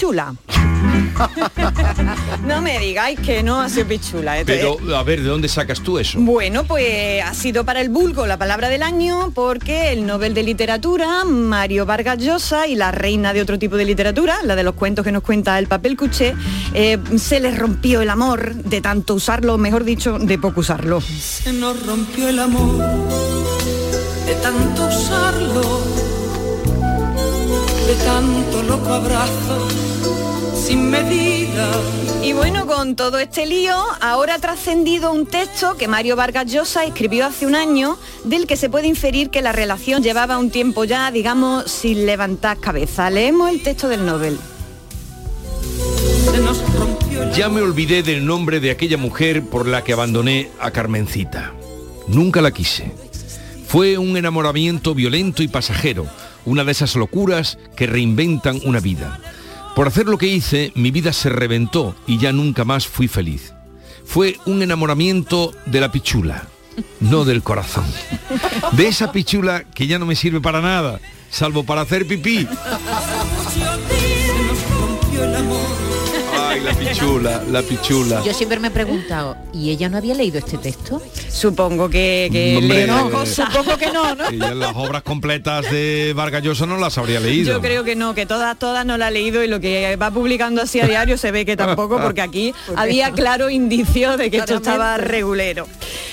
[0.00, 0.34] Pichula.
[2.46, 4.40] no me digáis que no ha sido pichula.
[4.40, 4.44] ¿eh?
[4.46, 6.18] Pero, a ver, ¿de dónde sacas tú eso?
[6.18, 10.42] Bueno, pues ha sido para el vulgo la palabra del año porque el Nobel de
[10.42, 14.74] Literatura, Mario Vargas Llosa y la reina de otro tipo de literatura, la de los
[14.74, 16.34] cuentos que nos cuenta el papel cuché,
[16.72, 21.02] eh, se les rompió el amor de tanto usarlo, mejor dicho, de poco usarlo.
[21.02, 22.78] Se nos rompió el amor
[24.24, 25.82] de tanto usarlo,
[27.90, 29.66] de tanto loco abrazo
[30.54, 31.68] sin medida.
[32.22, 36.84] Y bueno, con todo este lío, ahora ha trascendido un texto que Mario Vargas Llosa
[36.84, 40.84] escribió hace un año, del que se puede inferir que la relación llevaba un tiempo
[40.84, 43.10] ya, digamos, sin levantar cabeza.
[43.10, 44.38] Leemos el texto del Nobel.
[46.30, 49.94] Se nos rompió el Ya me olvidé del nombre de aquella mujer por la que
[49.94, 51.54] abandoné a Carmencita.
[52.06, 52.92] Nunca la quise.
[53.66, 56.06] Fue un enamoramiento violento y pasajero,
[56.44, 59.20] una de esas locuras que reinventan una vida.
[59.74, 63.54] Por hacer lo que hice, mi vida se reventó y ya nunca más fui feliz.
[64.04, 66.46] Fue un enamoramiento de la pichula,
[67.00, 67.84] no del corazón.
[68.72, 71.00] De esa pichula que ya no me sirve para nada,
[71.30, 72.46] salvo para hacer pipí.
[76.60, 78.22] Ay, la pichula, la pichula.
[78.22, 81.00] Yo siempre me he preguntado, ¿y ella no había leído este texto?
[81.28, 83.52] Supongo que, que Hombre, eh, cosas.
[83.52, 84.28] Supongo que no, ¿no?
[84.28, 87.52] Ella las obras completas de Vargas Llosa no las habría leído.
[87.54, 90.10] Yo creo que no, que todas, todas no la ha leído y lo que va
[90.10, 94.38] publicando así a diario se ve que tampoco, porque aquí había claro indicio de que
[94.38, 95.66] esto estaba regulero.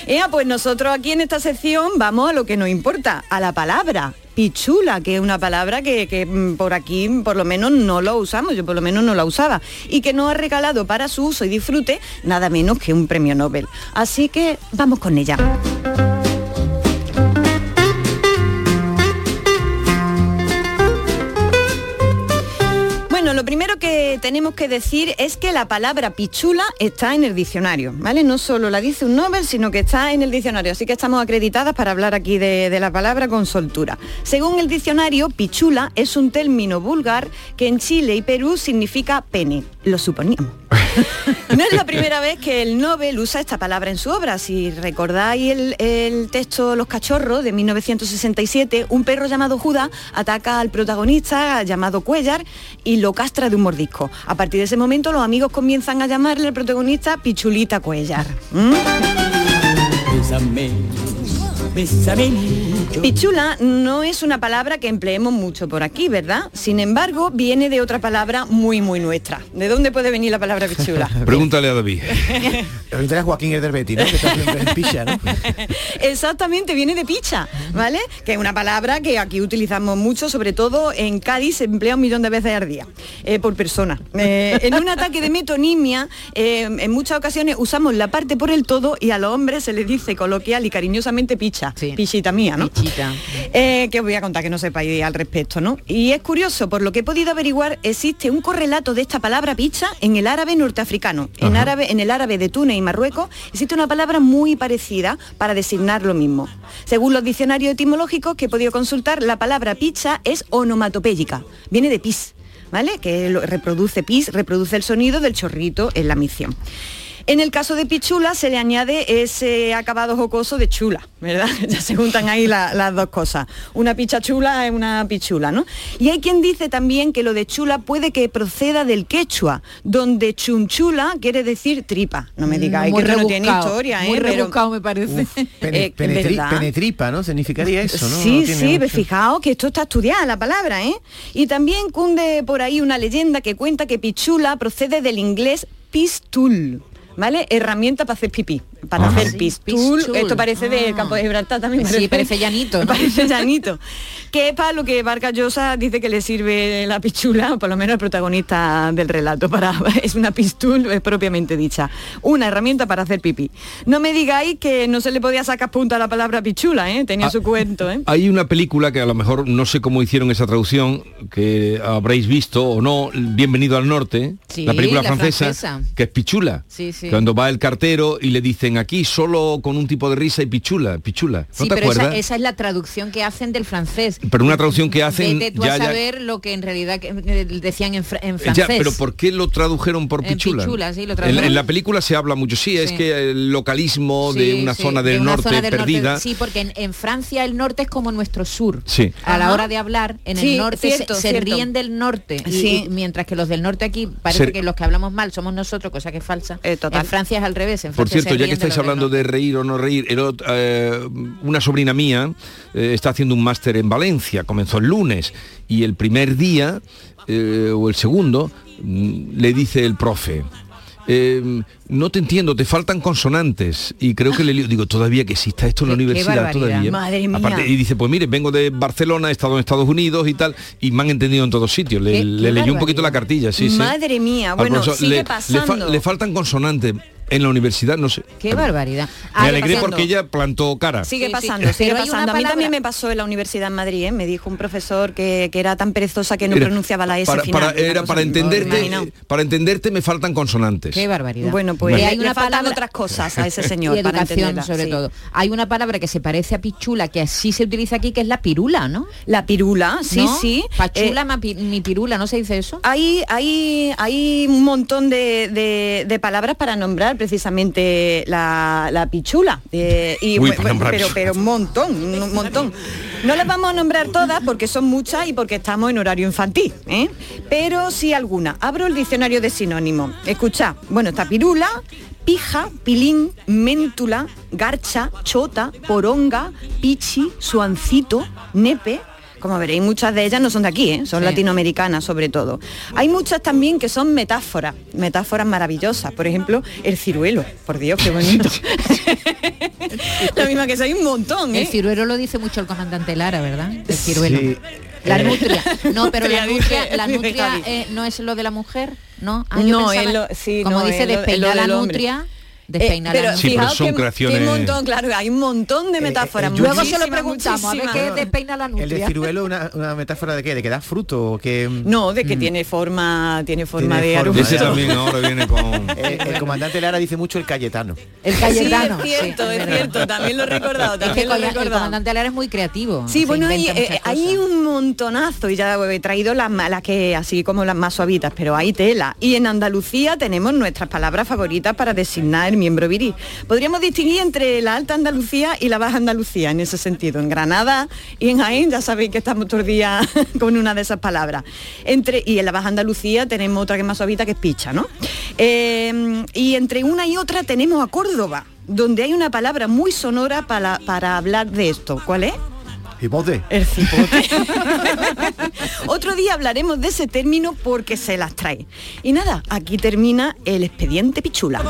[0.06, 3.52] Ea, pues nosotros aquí en esta sección vamos a lo que nos importa, a la
[3.52, 4.14] palabra.
[4.38, 8.14] Pichula, que es una palabra que, que, mm, por aquí por lo menos no lo
[8.18, 11.26] usamos, yo por lo menos no la usaba, y que nos ha regalado para su
[11.26, 13.66] uso y disfrute nada menos que un premio premio Nobel.
[13.94, 15.36] Así que vamos con ella.
[23.48, 28.22] Primero que tenemos que decir es que la palabra pichula está en el diccionario, ¿vale?
[28.22, 31.22] No solo la dice un Nobel, sino que está en el diccionario, así que estamos
[31.22, 33.98] acreditadas para hablar aquí de, de la palabra con soltura.
[34.22, 39.64] Según el diccionario, pichula es un término vulgar que en Chile y Perú significa pene,
[39.82, 40.52] lo suponíamos.
[41.56, 44.38] No es la primera vez que el Nobel usa esta palabra en su obra.
[44.38, 50.70] Si recordáis el, el texto Los cachorros de 1967, un perro llamado Judas ataca al
[50.70, 52.44] protagonista llamado Cuellar
[52.84, 54.10] y lo castra de un mordisco.
[54.26, 58.26] A partir de ese momento los amigos comienzan a llamarle al protagonista Pichulita Cuellar.
[58.52, 58.72] ¿Mm?
[63.02, 66.50] Pichula no es una palabra que empleemos mucho por aquí, ¿verdad?
[66.52, 69.40] Sin embargo, viene de otra palabra muy, muy nuestra.
[69.52, 71.08] ¿De dónde puede venir la palabra pichula?
[71.26, 72.02] Pregúntale a David.
[73.24, 74.04] Joaquín Ederbetti, ¿no?
[74.04, 75.18] Que está siempre en picha, ¿no?
[76.00, 78.00] Exactamente, viene de picha, ¿vale?
[78.24, 82.00] Que es una palabra que aquí utilizamos mucho, sobre todo en Cádiz se emplea un
[82.00, 82.86] millón de veces al día,
[83.24, 84.00] eh, por persona.
[84.14, 88.64] Eh, en un ataque de metonimia, eh, en muchas ocasiones usamos la parte por el
[88.64, 92.70] todo y a los hombres se les dice coloquial y cariñosamente picha, pichita mía, ¿no?
[93.52, 95.78] Eh, que os voy a contar que no sepáis al respecto, ¿no?
[95.86, 99.54] Y es curioso, por lo que he podido averiguar, existe un correlato de esta palabra
[99.54, 101.30] picha en el árabe norteafricano.
[101.38, 105.54] En, árabe, en el árabe de Túnez y Marruecos existe una palabra muy parecida para
[105.54, 106.48] designar lo mismo.
[106.84, 111.98] Según los diccionarios etimológicos que he podido consultar, la palabra picha es onomatopéyica, viene de
[111.98, 112.34] pis,
[112.70, 112.98] ¿vale?
[112.98, 116.54] Que reproduce pis, reproduce el sonido del chorrito en la misión.
[117.28, 121.46] En el caso de pichula se le añade ese acabado jocoso de chula, ¿verdad?
[121.68, 123.46] Ya se juntan ahí la- las dos cosas.
[123.74, 125.66] Una picha chula es una pichula, ¿no?
[125.98, 130.32] Y hay quien dice también que lo de chula puede que proceda del quechua, donde
[130.32, 132.30] chunchula quiere decir tripa.
[132.38, 134.08] No me digáis Muy que no tiene rebuscado, historia, ¿eh?
[134.08, 135.26] muy Pero- rebuscado me parece.
[135.60, 136.50] Pene- Eh, penetri- ¿verdad?
[136.50, 137.22] penetripa, ¿no?
[137.22, 138.22] Significaría eso, ¿no?
[138.22, 140.94] Sí, No sí, mucho- fijaos que esto está estudiada la palabra, ¿eh?
[141.34, 146.82] Y también cunde por ahí una leyenda que cuenta que pichula procede del inglés pistul.
[147.18, 147.46] ¿Vale?
[147.50, 150.02] Herramienta para hacer pipí, para hacer Sí, pistul.
[150.14, 150.96] Esto parece del Ah.
[150.96, 151.84] campo de Gibraltar también.
[151.84, 152.86] Sí, parece llanito, ¿no?
[152.86, 153.80] Parece llanito.
[154.30, 157.68] Que es para lo que Vargas Llosa dice que le sirve la pichula, o por
[157.70, 159.48] lo menos el protagonista del relato.
[159.48, 161.90] Para, es una pistul es propiamente dicha.
[162.22, 163.50] Una herramienta para hacer pipí.
[163.84, 167.04] No me digáis que no se le podía sacar punta a la palabra pichula, ¿eh?
[167.04, 167.30] Tenía Ah.
[167.30, 168.00] su cuento, ¿eh?
[168.06, 171.02] Hay una película que a lo mejor no sé cómo hicieron esa traducción,
[171.32, 175.80] que habréis visto o no, Bienvenido al Norte, Sí, la película la francesa, francesa.
[175.96, 176.64] que es Pichula.
[176.68, 177.07] Sí, sí.
[177.10, 180.46] Cuando va el cartero y le dicen aquí solo con un tipo de risa y
[180.46, 181.40] Pichula, Pichula.
[181.40, 182.18] ¿No Sí, te pero esa, acuerdas?
[182.18, 184.20] esa es la traducción que hacen del francés.
[184.30, 186.98] Pero una traducción que hacen Vete tú ya, a ya- saber lo que en realidad
[187.02, 188.66] eh, decían en, fra- en Ya, francés.
[188.78, 190.64] pero ¿por qué lo tradujeron por En Pichula?
[190.64, 191.44] Pichula, sí, lo en, tradujeron.
[191.44, 192.96] en la película se habla mucho, sí, es Sí.
[192.96, 196.18] que el localismo de una sí, zona de del una norte zona del perdida.
[196.20, 198.82] sí, porque en, en Francia el norte es como nuestro sur.
[198.84, 199.12] Sí.
[199.24, 201.44] A la hora de hablar, en Sí, el norte se- cierto, se, cierto.
[201.44, 202.36] ríen del norte.
[202.46, 202.84] y- Sí.
[202.86, 205.92] y mientras que los del norte aquí parece que los que hablamos mal somos nosotros,
[205.92, 206.58] cosa que es falsa.
[206.80, 206.97] total.
[207.00, 207.84] En Francia es al revés.
[207.84, 211.08] En Por cierto, ya que de estáis hablando de reír o no reír, el eh,
[211.42, 212.32] una sobrina mía
[212.74, 215.32] eh, está haciendo un máster en Valencia, comenzó el lunes,
[215.68, 216.80] y el primer día,
[217.26, 218.50] eh, o el segundo,
[218.82, 220.44] mm, le dice el profe,
[221.08, 223.94] eh, no te entiendo, te faltan consonantes.
[223.98, 226.90] Y creo que le digo, todavía que exista esto en la universidad todavía.
[226.90, 227.38] Madre mía.
[227.38, 230.54] Aparte, y dice, pues mire, vengo de Barcelona, he estado en Estados Unidos y tal,
[230.80, 232.02] y me han entendido en todos sitios.
[232.02, 233.78] Le, leyó un poquito la cartilla, sí, sí.
[233.78, 235.34] Madre mía, bueno, profesor, sigue le- le fa-
[235.66, 235.88] pasando.
[235.88, 236.94] le faltan consonantes
[237.30, 238.22] en la universidad, no sé.
[238.38, 239.08] Qué barbaridad.
[239.08, 239.80] Me Ah, alegré pasando.
[239.88, 241.04] porque ella plantó cara.
[241.04, 241.46] Sigue Sí, sí.
[241.46, 242.32] pasando, sigue Pero hay una pasando.
[242.32, 244.12] A mí también me pasó en la universidad en Madrid, ¿eh?
[244.12, 247.26] me dijo un profesor que, que era tan perezosa que no Era- pronunciaba la S
[247.30, 247.60] para, final.
[247.60, 250.94] para- una era para entenderte, para entenderte me faltan consonantes.
[250.94, 251.50] Qué barbaridad.
[251.50, 254.50] Bueno, pues hay le una faltan palabra otras cosas a ese señor y para educación
[254.50, 254.90] entenderla, sobre sí.
[254.90, 255.12] todo.
[255.32, 258.26] Hay una palabra que se parece a pichula que así se utiliza aquí que es
[258.26, 259.06] la pirula, ¿no?
[259.26, 260.38] La pirula, sí, ¿No?
[260.40, 260.64] sí.
[260.76, 262.80] Pachula, Eh, mi pirula, ¿no se dice eso?
[262.82, 269.60] Hay, hay, hay un montón de, de- de palabras para nombrar precisamente la, la pichula.
[269.72, 272.72] Eh, y, Uy, nombrar pero, pero un montón, un montón.
[273.24, 276.72] No las vamos a nombrar todas porque son muchas y porque estamos en horario infantil.
[276.86, 277.10] ¿eh?
[277.50, 278.56] Pero sí algunas.
[278.60, 280.14] Abro el diccionario de sinónimos.
[280.24, 281.68] Escucha, bueno, está pirula,
[282.24, 289.00] pija, pilín, méntula, garcha, chota, poronga, pichi, suancito, nepe.
[289.40, 291.06] Como veréis, muchas de ellas no son de aquí, ¿eh?
[291.06, 291.24] son Sí.
[291.24, 292.60] latinoamericanas sobre todo.
[292.94, 296.12] Hay muchas también que son metáforas, metáforas maravillosas.
[296.12, 297.44] Por ejemplo, el ciruelo.
[297.66, 298.48] Por Dios, qué bonito.
[300.36, 301.62] La misma que soy un montón, ¿eh?
[301.62, 303.72] El ciruelo lo dice mucho el comandante Lara, ¿verdad?
[303.72, 304.38] El ciruelo.
[304.38, 304.56] Sí.
[305.04, 305.62] La nutria.
[305.94, 309.46] No, pero la Nutria, nutria, la nutria eh, no es lo de la mujer, ¿no?
[309.48, 311.98] Ah, No, pensaba- es lo- sí, como no, dice despeinar la hombre.
[312.68, 312.78] Nutria.
[312.80, 315.90] Despeina pero Sí, pero fijaos son que- que creaciones- un montón, claro, hay un montón
[315.92, 316.52] de metáforas.
[316.58, 319.06] Luego se lo preguntamos, a ver qué despeina la El de nutria.
[319.06, 322.36] ciruelo una, una metáfora de qué, de que da fruto o que No, de que
[322.36, 322.40] Mm.
[322.40, 324.30] tiene forma, tiene forma Tiene de forma.
[324.30, 324.40] aruto.
[324.40, 325.58] Ese también ahora viene con...
[325.98, 327.94] Eh, el comandante Lara dice mucho el Cayetano.
[328.22, 328.98] El Sí, Cayetano.
[328.98, 331.48] es cierto, sí, es cierto, también lo he recordado, Es que también lo he Coya-
[331.48, 331.78] el recordado.
[331.80, 333.06] comandante Lara es muy creativo.
[333.08, 337.42] Sí, bueno, hay, eh, hay un montonazo y ya he traído las malas que así
[337.42, 339.16] como las más suavitas, pero hay tela.
[339.20, 343.14] Y en Andalucía tenemos nuestras palabras favoritas para designar miembro viril.
[343.46, 347.20] Podríamos distinguir entre la alta Andalucía y la baja Andalucía en ese sentido.
[347.20, 347.88] En Granada
[348.18, 350.00] y en Jaén ya sabéis que estamos todo el día
[350.40, 351.44] con una de esas palabras.
[351.84, 354.72] Entre, y en la baja Andalucía tenemos otra que es más suavita que es picha,
[354.72, 354.86] ¿no?
[355.38, 360.46] Eh, y entre una y otra tenemos a Córdoba, donde hay una palabra muy sonora
[360.46, 362.00] para, para hablar de esto.
[362.04, 362.34] ¿Cuál es?
[363.00, 363.42] Hipote.
[363.48, 364.28] El cipote.
[365.86, 368.66] Otro día hablaremos de ese término porque se las trae.
[369.02, 371.62] Y nada, aquí termina el expediente Pichula.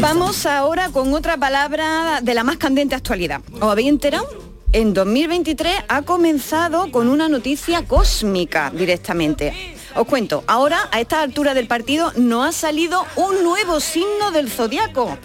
[0.00, 3.40] Vamos ahora con otra palabra de la más candente actualidad.
[3.60, 4.26] ¿Os habéis enterado?
[4.72, 9.79] En 2023 ha comenzado con una noticia cósmica directamente.
[9.94, 14.50] Os cuento, ahora a esta altura del partido no ha salido un nuevo signo del
[14.50, 15.18] zodiaco.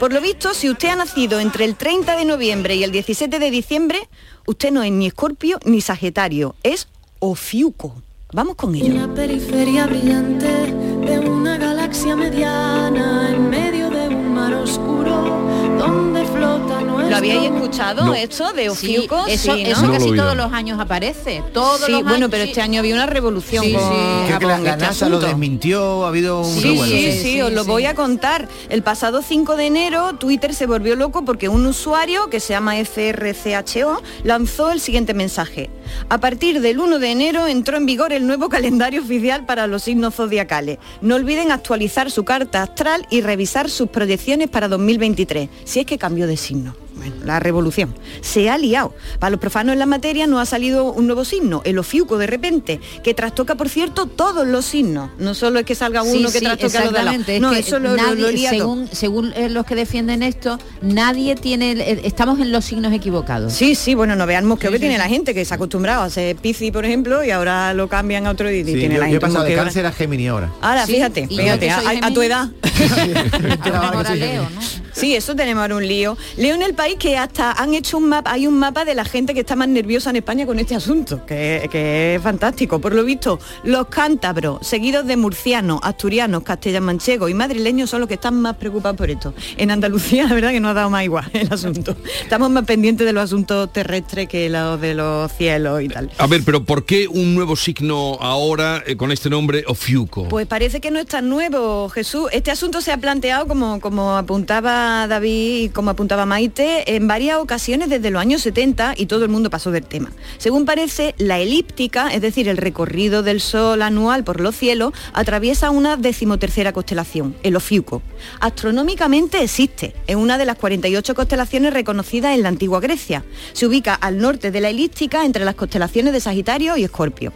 [0.00, 3.38] Por lo visto, si usted ha nacido entre el 30 de noviembre y el 17
[3.38, 4.08] de diciembre,
[4.46, 6.88] usted no es ni escorpio ni sagitario, es
[7.20, 7.94] ofiuco.
[8.32, 9.06] Vamos con ello.
[9.06, 15.46] La periferia brillante de una galaxia mediana en medio de un mar oscuro
[15.78, 16.97] donde flota.
[17.08, 18.14] ¿Lo habíais escuchado No.
[18.14, 19.24] esto de Sí, Ofiuco?
[19.26, 19.68] eso, Sí, ¿no?
[19.70, 21.42] eso No lo he casi todos los años aparece.
[21.52, 22.50] Todos Sí, los bueno, años, pero sí.
[22.50, 23.96] este año había una revolución Sí, con, sí.
[24.26, 26.84] Creo que la, este NASA lo desmintió, ha habido un Sí, revuelo.
[26.84, 27.68] sí, sí, sí, os lo sí.
[27.70, 28.48] voy a contar.
[28.68, 32.76] El pasado 5 de enero, Twitter se volvió loco porque un usuario que se llama
[32.76, 35.70] FRCHO lanzó el siguiente mensaje.
[36.08, 39.82] A partir del 1 de enero entró en vigor el nuevo calendario oficial para los
[39.82, 40.78] signos zodiacales.
[41.00, 45.98] No olviden actualizar su carta astral y revisar sus proyecciones para 2023, si es que
[45.98, 46.74] cambió de signo.
[46.98, 47.94] Bueno, la revolución.
[48.20, 48.94] Se ha liado.
[49.18, 52.26] Para los profanos en la materia no ha salido un nuevo signo, el ofiuco de
[52.26, 55.10] repente, que trastoca, por cierto, todos los signos.
[55.18, 57.36] No solo es que salga Sí, uno que sí, trastoque a los de.
[57.36, 60.58] Es No, que eso lo, lo- nadie, lo según, según eh, los que defienden esto,
[60.82, 63.52] nadie tiene, estamos en los signos equivocados.
[63.52, 65.56] Sí, sí, bueno, no vean mosqueo Sí, que sí, tiene la gente, que se ha
[65.56, 69.00] acostumbrado a ser Piscis, por ejemplo, y ahora lo cambian a otro y, tiene yo,
[69.00, 70.50] la yo he gente pasado de cáncer a Gemini ahora.
[70.60, 72.48] Ahora, Sí, fíjate, fíjate, a, tu edad.
[74.14, 74.60] Leo, ¿no?
[74.92, 76.16] Sí, eso tenemos ahora un lío.
[76.36, 79.04] Leo en el país que hasta han hecho un mapa, hay un mapa de la
[79.04, 82.80] gente que está más nerviosa en España con este asunto, que, que es fantástico.
[82.80, 88.14] Por lo visto, los cántabros, seguidos de murcianos, asturianos, castellano-manchegos y madrileños son los que
[88.14, 89.34] están más preocupados por esto.
[89.56, 91.96] En Andalucía, la verdad que no ha dado más igual el asunto.
[92.22, 96.10] Estamos más pendientes de los asuntos terrestres que los de los cielos y tal.
[96.18, 100.28] A ver, pero ¿por qué un nuevo signo ahora eh, con este nombre Ofiuco?
[100.28, 102.28] Pues parece que no es tan nuevo, Jesús.
[102.32, 107.38] Este asunto se ha planteado, como, como apuntaba David y como apuntaba Maite, en varias
[107.38, 110.10] ocasiones desde los años 70 y todo el mundo pasó del tema.
[110.38, 115.70] Según parece, la elíptica, es decir, el recorrido del Sol anual por los cielos, atraviesa
[115.70, 118.02] una decimotercera constelación, el Ofiuco.
[118.40, 123.24] Astronómicamente existe, es una de las 48 constelaciones reconocidas en la antigua Grecia.
[123.52, 127.32] Se ubica al norte de la elíptica entre las constelaciones de Sagitario y Escorpio.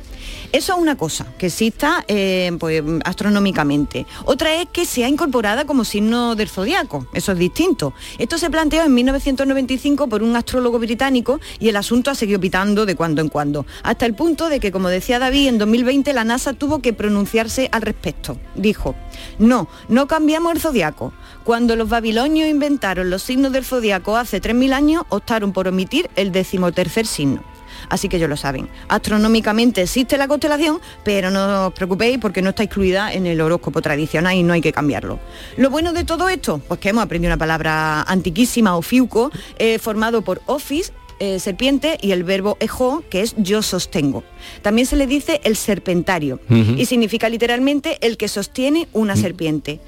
[0.53, 4.07] Eso es una cosa, que exista eh, pues, astronómicamente.
[4.25, 7.07] Otra es que sea incorporada como signo del zodiaco.
[7.15, 7.95] Eso es distinto.
[8.19, 12.87] Esto se planteó en 1995 por un astrólogo británico y el asunto ha seguido pitando
[12.87, 13.67] de cuando en cuando.
[13.83, 17.69] Hasta el punto de que, como decía David, en 2020 la NASA tuvo que pronunciarse
[17.73, 18.37] al respecto.
[18.55, 18.95] Dijo,
[19.39, 21.13] no, no cambiamos el zodiaco.
[21.45, 26.33] Cuando los babilonios inventaron los signos del zodiaco hace 3.000 años, optaron por omitir el
[26.33, 27.43] decimotercer signo.
[27.89, 28.69] Así que ya lo saben.
[28.89, 33.83] Astronómicamente existe la constelación, pero no os preocupéis porque no está incluida en el horóscopo
[33.83, 35.19] tradicional y no hay que cambiarlo.
[35.57, 40.23] Lo bueno de todo esto, pues que hemos aprendido una palabra antiquísima, ofiuco, eh, formado
[40.23, 40.93] por office,
[41.25, 44.25] eh, serpiente y el verbo ejo, que es yo sostengo.
[44.61, 46.41] También se le dice el serpentario
[46.77, 49.79] y significa literalmente el que sostiene una serpiente.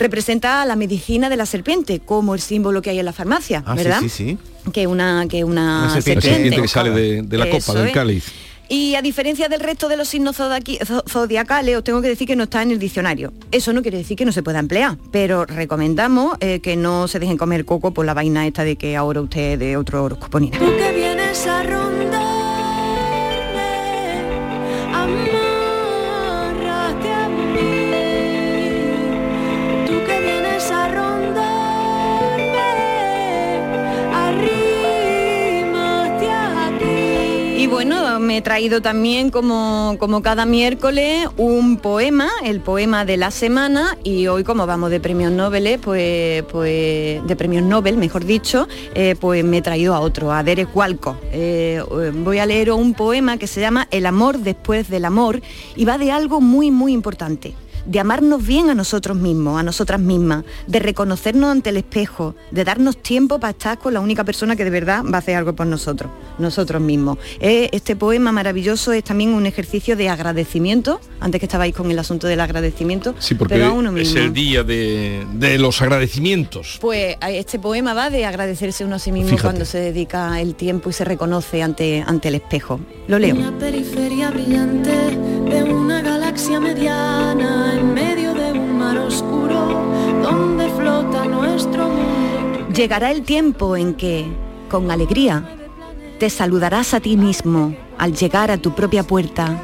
[0.00, 3.76] Representa la medicina de la serpiente, como el símbolo que hay en la farmacia, Ah,
[3.76, 4.00] sí, ¿verdad?
[4.00, 4.38] sí, sí.
[4.72, 6.60] Que una, que una, Una serpiente, serpiente.
[6.62, 8.24] que sale de, de la copa, Eso del es.
[8.72, 12.44] Y a diferencia del resto de los signos zodiacales, os tengo que decir que no
[12.44, 13.32] está en el diccionario.
[13.50, 17.18] Eso no quiere decir que no se pueda emplear, pero recomendamos eh, que no se
[17.18, 20.38] dejen comer coco por la vaina esta de que ahora usted de otro horóscopo.
[20.38, 20.46] Tú
[37.70, 43.30] bueno, me he traído también como, como cada miércoles un poema, el poema de la
[43.30, 48.66] semana y hoy como vamos de premios Nobel, pues, pues de premios Nobel, mejor dicho,
[48.94, 51.16] eh, pues me he traído a otro, a Derek Walcott.
[51.32, 51.82] Eh,
[52.14, 55.40] voy a leer un poema que se llama El amor después del amor
[55.76, 57.54] y va de algo muy muy importante
[57.86, 62.64] de amarnos bien a nosotros mismos, a nosotras mismas, de reconocernos ante el espejo, de
[62.64, 65.54] darnos tiempo para estar con la única persona que de verdad va a hacer algo
[65.54, 67.18] por nosotros, nosotros mismos.
[67.40, 71.98] Eh, este poema maravilloso es también un ejercicio de agradecimiento, antes que estabais con el
[71.98, 74.20] asunto del agradecimiento, Sí, porque pero a uno es mismo.
[74.20, 76.78] el día de, de los agradecimientos.
[76.80, 79.42] Pues este poema va de agradecerse uno a sí mismo Fíjate.
[79.44, 82.80] cuando se dedica el tiempo y se reconoce ante, ante el espejo.
[83.08, 83.34] Lo leo.
[83.34, 86.00] Una periferia brillante de una
[86.32, 89.66] mediana en medio de un mar oscuro
[90.22, 91.90] donde flota nuestro.
[92.72, 94.26] Llegará el tiempo en que,
[94.70, 95.56] con alegría,
[96.20, 99.60] te saludarás a ti mismo al llegar a tu propia puerta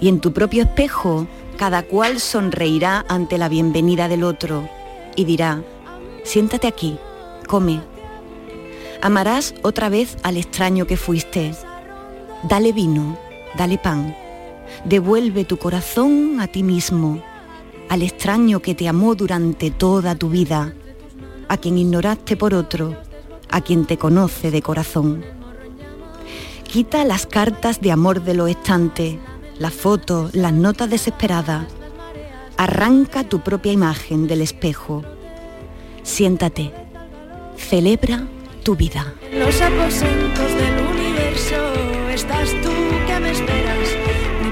[0.00, 1.26] y en tu propio espejo
[1.58, 4.66] cada cual sonreirá ante la bienvenida del otro
[5.14, 5.62] y dirá,
[6.24, 6.96] siéntate aquí,
[7.46, 7.82] come.
[9.02, 11.52] Amarás otra vez al extraño que fuiste.
[12.44, 13.18] Dale vino,
[13.58, 14.16] dale pan.
[14.84, 17.22] Devuelve tu corazón a ti mismo,
[17.88, 20.74] al extraño que te amó durante toda tu vida
[21.48, 22.96] a quien ignoraste por otro,
[23.50, 25.24] a quien te conoce de corazón.
[26.64, 29.16] Quita las cartas de amor de los estantes,
[29.58, 31.66] las fotos, las notas desesperadas.
[32.58, 35.02] Arranca tu propia imagen del espejo.
[36.02, 36.72] Siéntate.
[37.56, 38.26] Celebra
[38.62, 39.14] tu vida.
[39.32, 42.70] Los aposentos del universo estás tú
[43.06, 43.97] que me esperas.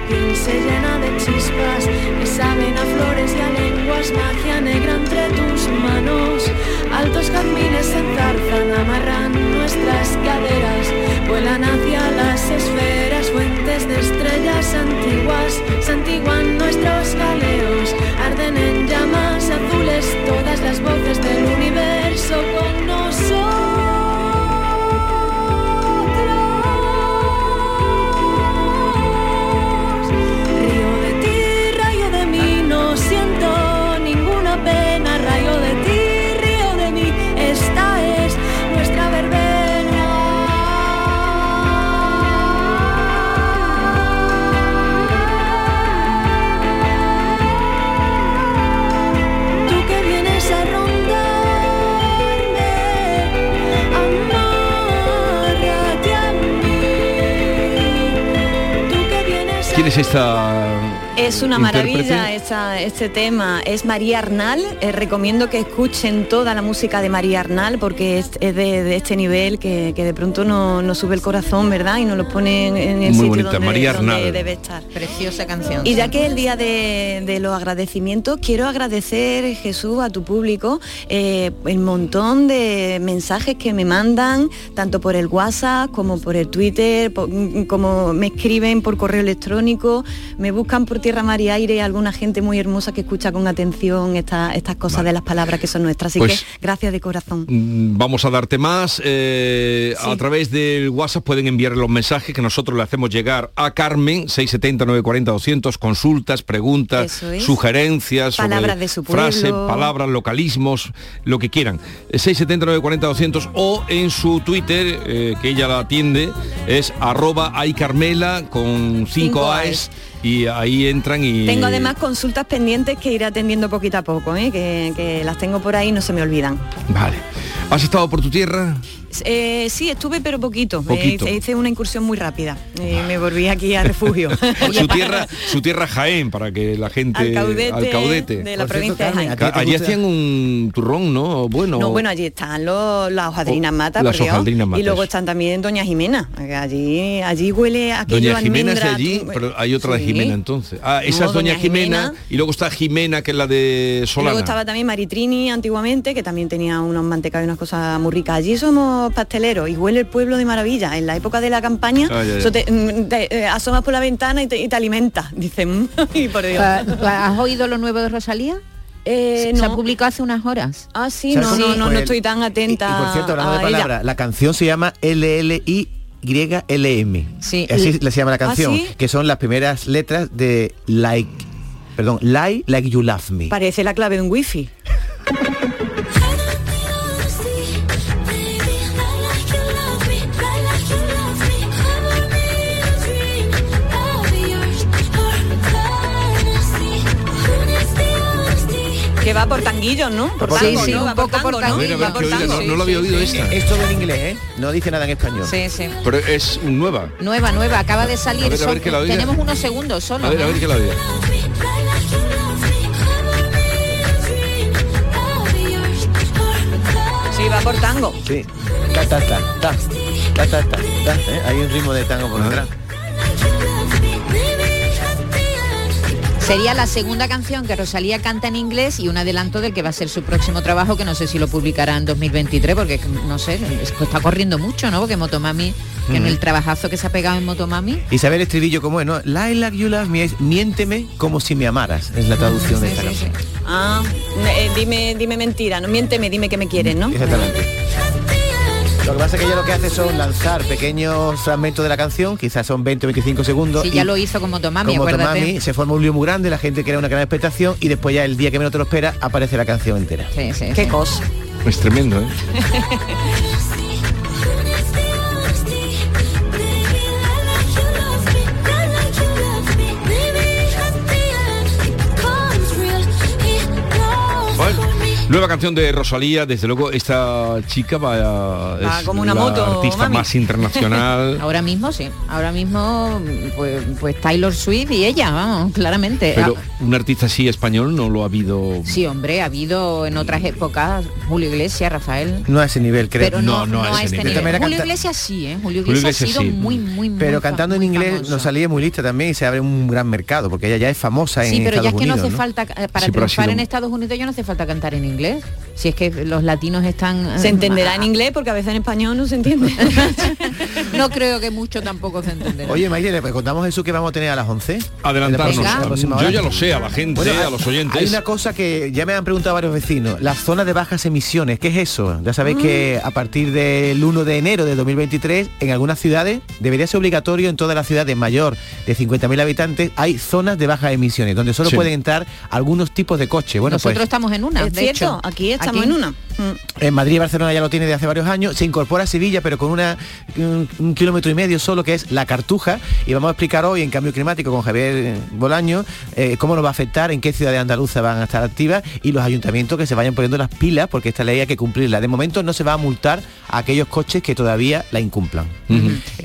[0.09, 5.69] Se llena de chispas que saben a flores y a lenguas, magia negra entre tus
[5.69, 6.45] manos.
[6.93, 10.87] Altos jazmines enzarzan, amarran nuestras caderas,
[11.27, 17.95] vuelan hacia las esferas, fuentes de estrellas antiguas, santiguan nuestros galeos,
[18.25, 23.46] arden en llamas azules todas las voces del universo con nosotros.
[59.97, 60.56] Es esta
[61.17, 63.63] Es una maravilla esta- este tema.
[63.65, 64.61] Es María Arnal.
[64.83, 68.97] Eh, recomiendo que escuchen toda la música de María Arnal porque es, es de, de
[68.97, 71.97] este nivel que, que de pronto nos no sube el corazón, ¿verdad?
[71.99, 74.33] Y nos lo pone en, el Muy sitio bonita, donde, María donde Arnal.
[74.33, 74.83] debe estar.
[74.83, 75.87] Preciosa canción.
[75.87, 80.23] Y ya que es el día de, de los agradecimientos, quiero agradecer, Jesús, a tu
[80.23, 86.37] público eh, el montón de mensajes que me mandan, tanto por el WhatsApp como por
[86.37, 87.11] el Twitter,
[87.67, 90.05] como me escriben por correo electrónico,
[90.37, 94.17] me buscan por tierra, mar y aire alguna gente muy hermosa que escucha con atención
[94.17, 96.11] esta- estas cosas de las palabras que son nuestras.
[96.11, 97.47] Así Pues- que gracias de corazón.
[97.49, 99.01] Mm, Vamos a darte más.
[99.05, 100.11] eh, Sí.
[100.11, 104.29] A través del WhatsApp pueden enviar los mensajes que nosotros le hacemos llegar a Carmen,
[104.29, 107.45] 670-940-200, consultas, preguntas, es.
[107.45, 109.69] sugerencias, Palabras de su frases, pueblo.
[109.69, 110.91] palabras, localismos,
[111.25, 111.79] lo que quieran.
[112.11, 116.31] Eh, 670-940-200 o en su Twitter, eh, que ella la atiende,
[116.67, 119.91] es arroba iCarmela con 5 Cinco A's
[120.27, 121.47] y ahí entran y...
[121.47, 124.51] Tengo además consultas pendientes que iré atendiendo poquito a poco, ¿eh?
[124.51, 126.59] que, que las tengo por ahí y no se me olvidan.
[126.89, 127.17] Vale.
[127.71, 128.77] ¿Has estado por tu tierra?
[129.25, 130.81] Eh, sí, estuve pero poquito.
[130.81, 131.25] Eh, Poquito.
[131.27, 132.57] hice, hice una incursión muy rápida.
[132.77, 134.31] y me volví aquí a refugio.
[134.73, 137.19] su tierra, su tierra Jaén, para que la gente...
[137.37, 138.43] Alcaudete, Alcaudete.
[138.43, 139.37] de la provincia de Jaén.
[139.55, 141.49] Allí hacían un turrón, ¿no?
[141.49, 141.79] Bueno.
[141.79, 144.81] No, bueno, allí están los, las hojaldrinas matas, las hojaldrinas matas.
[144.81, 146.29] y luego están también Doña Jimena.
[146.61, 150.07] Allí, allí huele aquello Doña Jimena es allí, tú- pero hay otra de Sí.
[150.07, 150.79] Jimena entonces.
[150.83, 152.15] Ah, esa No, es Doña, Doña Jimena, Jimena.
[152.31, 154.31] y luego está Jimena, que es la de Y Solana.
[154.31, 158.37] Luego estaba también Maritrini antiguamente, que también tenía unos mantecados y unas cosas muy ricas.
[158.37, 160.97] Allí somos pasteleros y huele el pueblo de maravilla.
[160.97, 164.57] En la época de la campaña, te, te, eh, asomas por la ventana y te,
[164.59, 165.31] y te alimenta.
[165.35, 166.63] Dicen, y por Dios.
[166.63, 168.57] ¿Has oído lo nuevo de Rosalía?
[169.05, 169.73] Eh, se, se no.
[169.73, 170.89] ha publicado hace unas horas.
[170.93, 173.53] Ah, sí, ¿Sabes no, no, no, Pues- no estoy tan atenta Y por cierto, hablando
[173.53, 173.71] de a ella.
[173.79, 175.89] palabras, la canción se llama LLI.
[176.23, 177.41] YLM.
[177.41, 177.69] Sí.
[177.71, 178.89] Así se llama la ¿Ah, canción, sí?
[178.99, 181.31] que son las primeras letras de Like,
[181.95, 183.47] perdón, Lie Like You Love Me.
[183.47, 184.69] Parece la clave de un wifi.
[199.37, 200.29] va por tanguillos, ¿no?
[200.39, 200.81] Por tango,
[201.29, 201.69] tango, ¿no?
[201.69, 201.77] ¿no?
[201.77, 202.55] Ver, Va por tango.
[202.55, 203.53] no, no lo había oído esta.
[203.53, 204.37] Es todo en inglés, ¿eh?
[204.57, 205.47] No dice nada en español.
[205.49, 205.89] Sí, sí.
[206.05, 207.09] Pero es nueva.
[207.21, 208.47] Nueva, nueva, acaba de salir.
[208.47, 210.27] A ver, a ver que la tenemos unos segundos solo.
[210.27, 210.53] A ver, a ¿no?
[210.53, 210.95] ver que la oiga.
[217.37, 218.13] Sí, va por tango.
[218.27, 218.45] Sí.
[218.95, 219.73] Ta, ta, ta, ta.
[220.35, 221.43] Ta, ta, ta, ta, ¿eh?
[221.47, 222.67] Hay un ritmo de tango por detrás.
[226.47, 229.89] Sería la segunda canción que Rosalía canta en inglés y un adelanto del que va
[229.89, 233.37] a ser su próximo trabajo, que no sé si lo publicará en 2023, porque no
[233.41, 235.01] sé, está corriendo mucho, ¿no?
[235.01, 235.75] Porque Motomami,
[236.09, 236.27] que en Mm.
[236.27, 239.21] el trabajazo que se ha pegado en Motomami, Isabel Estribillo, como es, ¿no?
[239.25, 242.13] Lie like you love me es miénteme como si me amaras.
[242.17, 243.33] Es la traducción de esta canción.
[243.67, 244.03] Ah,
[244.47, 247.09] eh, dime, dime mentira, no miénteme, dime que me quieres, ¿no?
[247.09, 247.67] Exactamente.
[249.07, 251.97] Lo que pasa es que ella lo que hace son lanzar pequeños fragmentos de la
[251.97, 253.83] canción, quizás son 20 o 25 segundos.
[253.83, 255.41] sí, y ya lo hizo con Motomami, como acuérdate.
[255.41, 258.17] Tomami, se forma un lío muy grande, la gente crea una gran expectación y después
[258.17, 260.29] ya el día que menos te lo espera aparece la canción entera.
[260.35, 261.23] Sí, sí, Qué cosa.
[261.65, 262.27] Es tremendo, ¿eh?
[275.37, 280.17] nueva canción de Rosalía, desde luego esta chica va, como una la moto, artista mami.
[280.17, 281.39] más internacional.
[281.43, 283.21] Ahora mismo sí, ahora mismo
[283.55, 286.33] pues, pues Taylor Swift y ella, vamos, claramente.
[286.35, 288.81] Pero Ah, un artista así español no lo ha habido.
[288.85, 292.43] sí, hombre, ha habido en otras épocas Julio Iglesias, Rafael.
[292.49, 293.25] No a ese nivel, creo.
[293.25, 294.59] Pero no, no, a, este nivel.
[294.59, 295.59] Julio Iglesias sí, ¿eh?
[295.63, 296.51] Julio Julio Iglesias, ha sido sí.
[296.51, 298.31] muy, muy, muy Pero cantando en inglés famoso.
[298.31, 300.97] nos salía muy lista también y se abre un gran mercado, porque ella ya es
[300.97, 302.29] famosa en Sí, pero ya es Estados que no Unidos.
[302.29, 304.95] hace falta, eh, para Sí, triunfar sido- en Estados Unidos ya no hace falta cantar
[304.95, 305.26] en inglés.
[305.27, 305.41] ¿eh?
[305.77, 307.25] Si es que los latinos están...
[307.27, 309.73] eh, Se entenderá en inglés porque a veces en español no se entiende.
[310.97, 312.73] No creo que mucho tampoco se entenderá.
[312.73, 314.79] Oye, Maite, ¿le contamos eso que vamos a tener a las 11?
[315.03, 315.57] Adelantarnos.
[315.57, 316.31] La la Yo hora.
[316.31, 318.01] ya lo sé, a la gente, Bueno, a los oyentes.
[318.01, 321.59] Hay una cosa que ya me han preguntado varios vecinos, las zonas de bajas emisiones,
[321.59, 322.21] ¿qué es eso?
[322.25, 326.87] Ya sabéis que a partir del 1 de enero de 2023, en algunas ciudades, debería
[326.87, 328.57] ser obligatorio en todas las ciudades mayor
[328.87, 331.77] de 50.000 habitantes, hay zonas de bajas emisiones, donde solo Sí.
[331.77, 333.61] pueden entrar algunos tipos de coches.
[333.61, 335.21] Bueno, Nosotros pues estamos en una, Es de cierto, hecho.
[335.25, 335.91] aquí estamos Aquí.
[335.91, 336.15] en una.
[336.81, 339.41] en Madrid y Barcelona ya lo tiene de hace varios años, se incorpora a Sevilla,
[339.41, 339.97] pero con una,
[340.37, 343.81] un, un kilómetro y medio solo, que es la Cartuja, y vamos a explicar hoy
[343.83, 347.33] en Cambio Climático con Javier eh, Bolaño eh, cómo nos va a afectar, en qué
[347.33, 350.89] ciudades andaluzas van a estar activas y los ayuntamientos que se vayan poniendo las pilas,
[350.89, 352.01] porque esta ley hay que cumplirla.
[352.01, 355.47] De momento no se va a multar a aquellos coches que todavía la incumplan.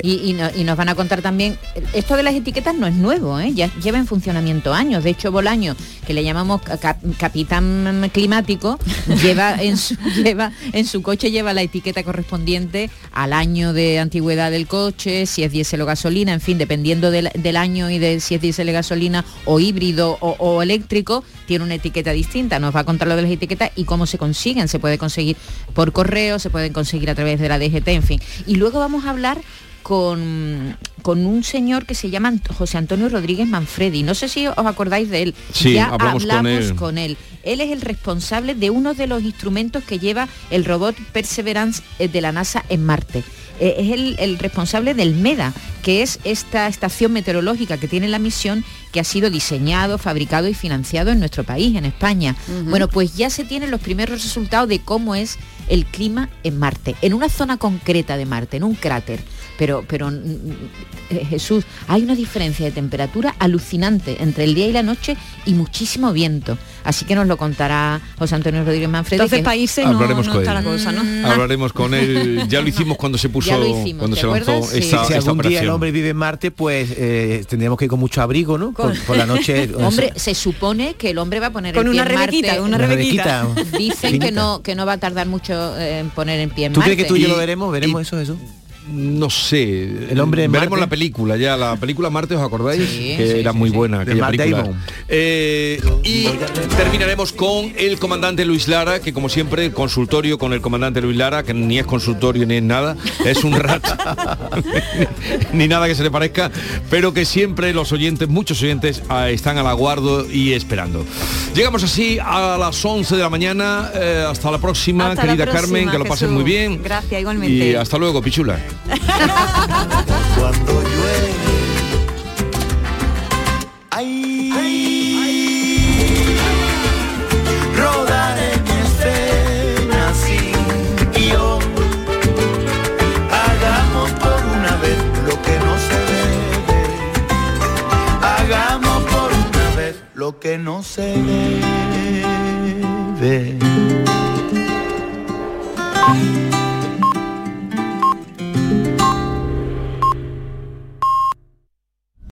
[0.04, 1.58] Y, y no- y nos van a contar también,
[1.94, 3.54] esto de las etiquetas no es nuevo, ¿eh?
[3.54, 5.04] ya lleva en funcionamiento años.
[5.04, 5.76] De hecho, Bolaño,
[6.06, 8.78] que le llamamos ca- cap- capitán climático,
[10.16, 15.44] lleva en, su, coche lleva la etiqueta correspondiente al año de antigüedad del coche, si
[15.44, 18.70] es diésel o gasolina, en fin, dependiendo del, del año y de si es diésel
[18.70, 22.60] o gasolina o híbrido o, o eléctrico, tiene una etiqueta distinta.
[22.60, 24.68] Nos va a contar lo de las etiquetas y cómo se consiguen.
[24.68, 25.38] Se puede conseguir
[25.74, 28.22] por correo, se pueden conseguir a través de la DGT, en fin.
[28.46, 29.42] Y luego vamos a hablar
[29.84, 34.04] con, con un señor que se llama José Antonio Rodríguez Manfredi.
[34.04, 35.36] No sé si os acordáis de él.
[35.54, 36.76] Sí, ya hablamos con él.
[36.76, 37.18] con él.
[37.44, 42.08] Él es el responsable de uno de los instrumentos que lleva el robot Perseverance eh,
[42.08, 43.24] de la NASA en Marte.
[43.60, 45.54] Eh, es el, el responsable del MEDA,
[45.84, 50.54] que es esta estación meteorológica que tiene la misión que ha sido diseñado, fabricado y
[50.54, 52.36] financiado en nuestro país, en España.
[52.66, 55.38] Bueno, pues ya se tienen los primeros resultados de cómo es
[55.70, 59.22] el clima en Marte, en una zona concreta de Marte, en un cráter.
[59.58, 60.16] Pero, pero mm,
[61.12, 65.16] eh, Jesús, hay una diferencia de temperatura alucinante entre el día y la noche
[65.46, 66.58] y muchísimo viento.
[66.84, 69.20] Así que nos lo contará José Antonio Rodríguez Manfredi.
[69.22, 70.66] Entonces que- países no, Hablaremos no con está él.
[70.66, 71.30] la cosa, ¿no?
[71.30, 72.44] Hablaremos con él.
[72.50, 74.64] Ya lo hicimos cuando se puso, hicimos, cuando ¿te se lanzó?
[74.64, 74.80] Sí.
[74.80, 77.90] esta, si esta algún día el hombre vive en Marte, pues eh, tendríamos que ir
[77.90, 78.74] con mucho abrigo, ¿no?
[78.82, 79.70] Por, por la noche.
[79.78, 82.32] Hombre, se supone que el hombre va a poner Con el pie una en Marte.
[82.38, 83.48] rebequita, una rebequita.
[83.78, 86.74] Dicen que no, que no va a tardar mucho eh, en poner en pie en
[86.74, 86.94] ¿Tú Marte.
[86.96, 87.72] crees que tú y yo lo veremos?
[87.72, 88.38] ¿Veremos eso, eso?
[88.92, 89.84] No sé.
[90.10, 90.82] El hombre Veremos Marte.
[90.82, 92.88] la película ya, la película Marte, ¿os acordáis?
[92.90, 93.76] Sí, que sí, era sí, muy sí.
[93.76, 94.58] buena aquella película.
[94.64, 94.76] Damon.
[95.08, 96.28] Eh, y
[96.78, 101.18] terminaremos con el comandante Luis Lara, que como siempre, el consultorio con el comandante Luis
[101.18, 103.84] Lara, que ni es consultorio ni es nada, es un rat,
[105.54, 106.52] ni nada que se le parezca,
[106.90, 111.06] pero que siempre los oyentes, muchos oyentes, ah, están al aguardo y esperando.
[111.56, 115.46] Llegamos así a las 11 de la mañana, eh, hasta la próxima, Hasta la querida
[115.46, 116.34] próxima, Carmen, que lo pasen Jesús.
[116.34, 116.82] muy bien.
[116.84, 117.54] Gracias, igualmente.
[117.54, 118.60] Y hasta luego, Pichula.
[120.38, 121.34] Cuando llueve.
[123.92, 124.52] Ay,
[127.78, 130.56] rodar en escena sin
[131.14, 131.62] guion.
[133.30, 136.80] Hagamos por una vez lo que no se debe.
[138.22, 141.16] Hagamos por una vez lo que no se
[143.20, 143.60] debe.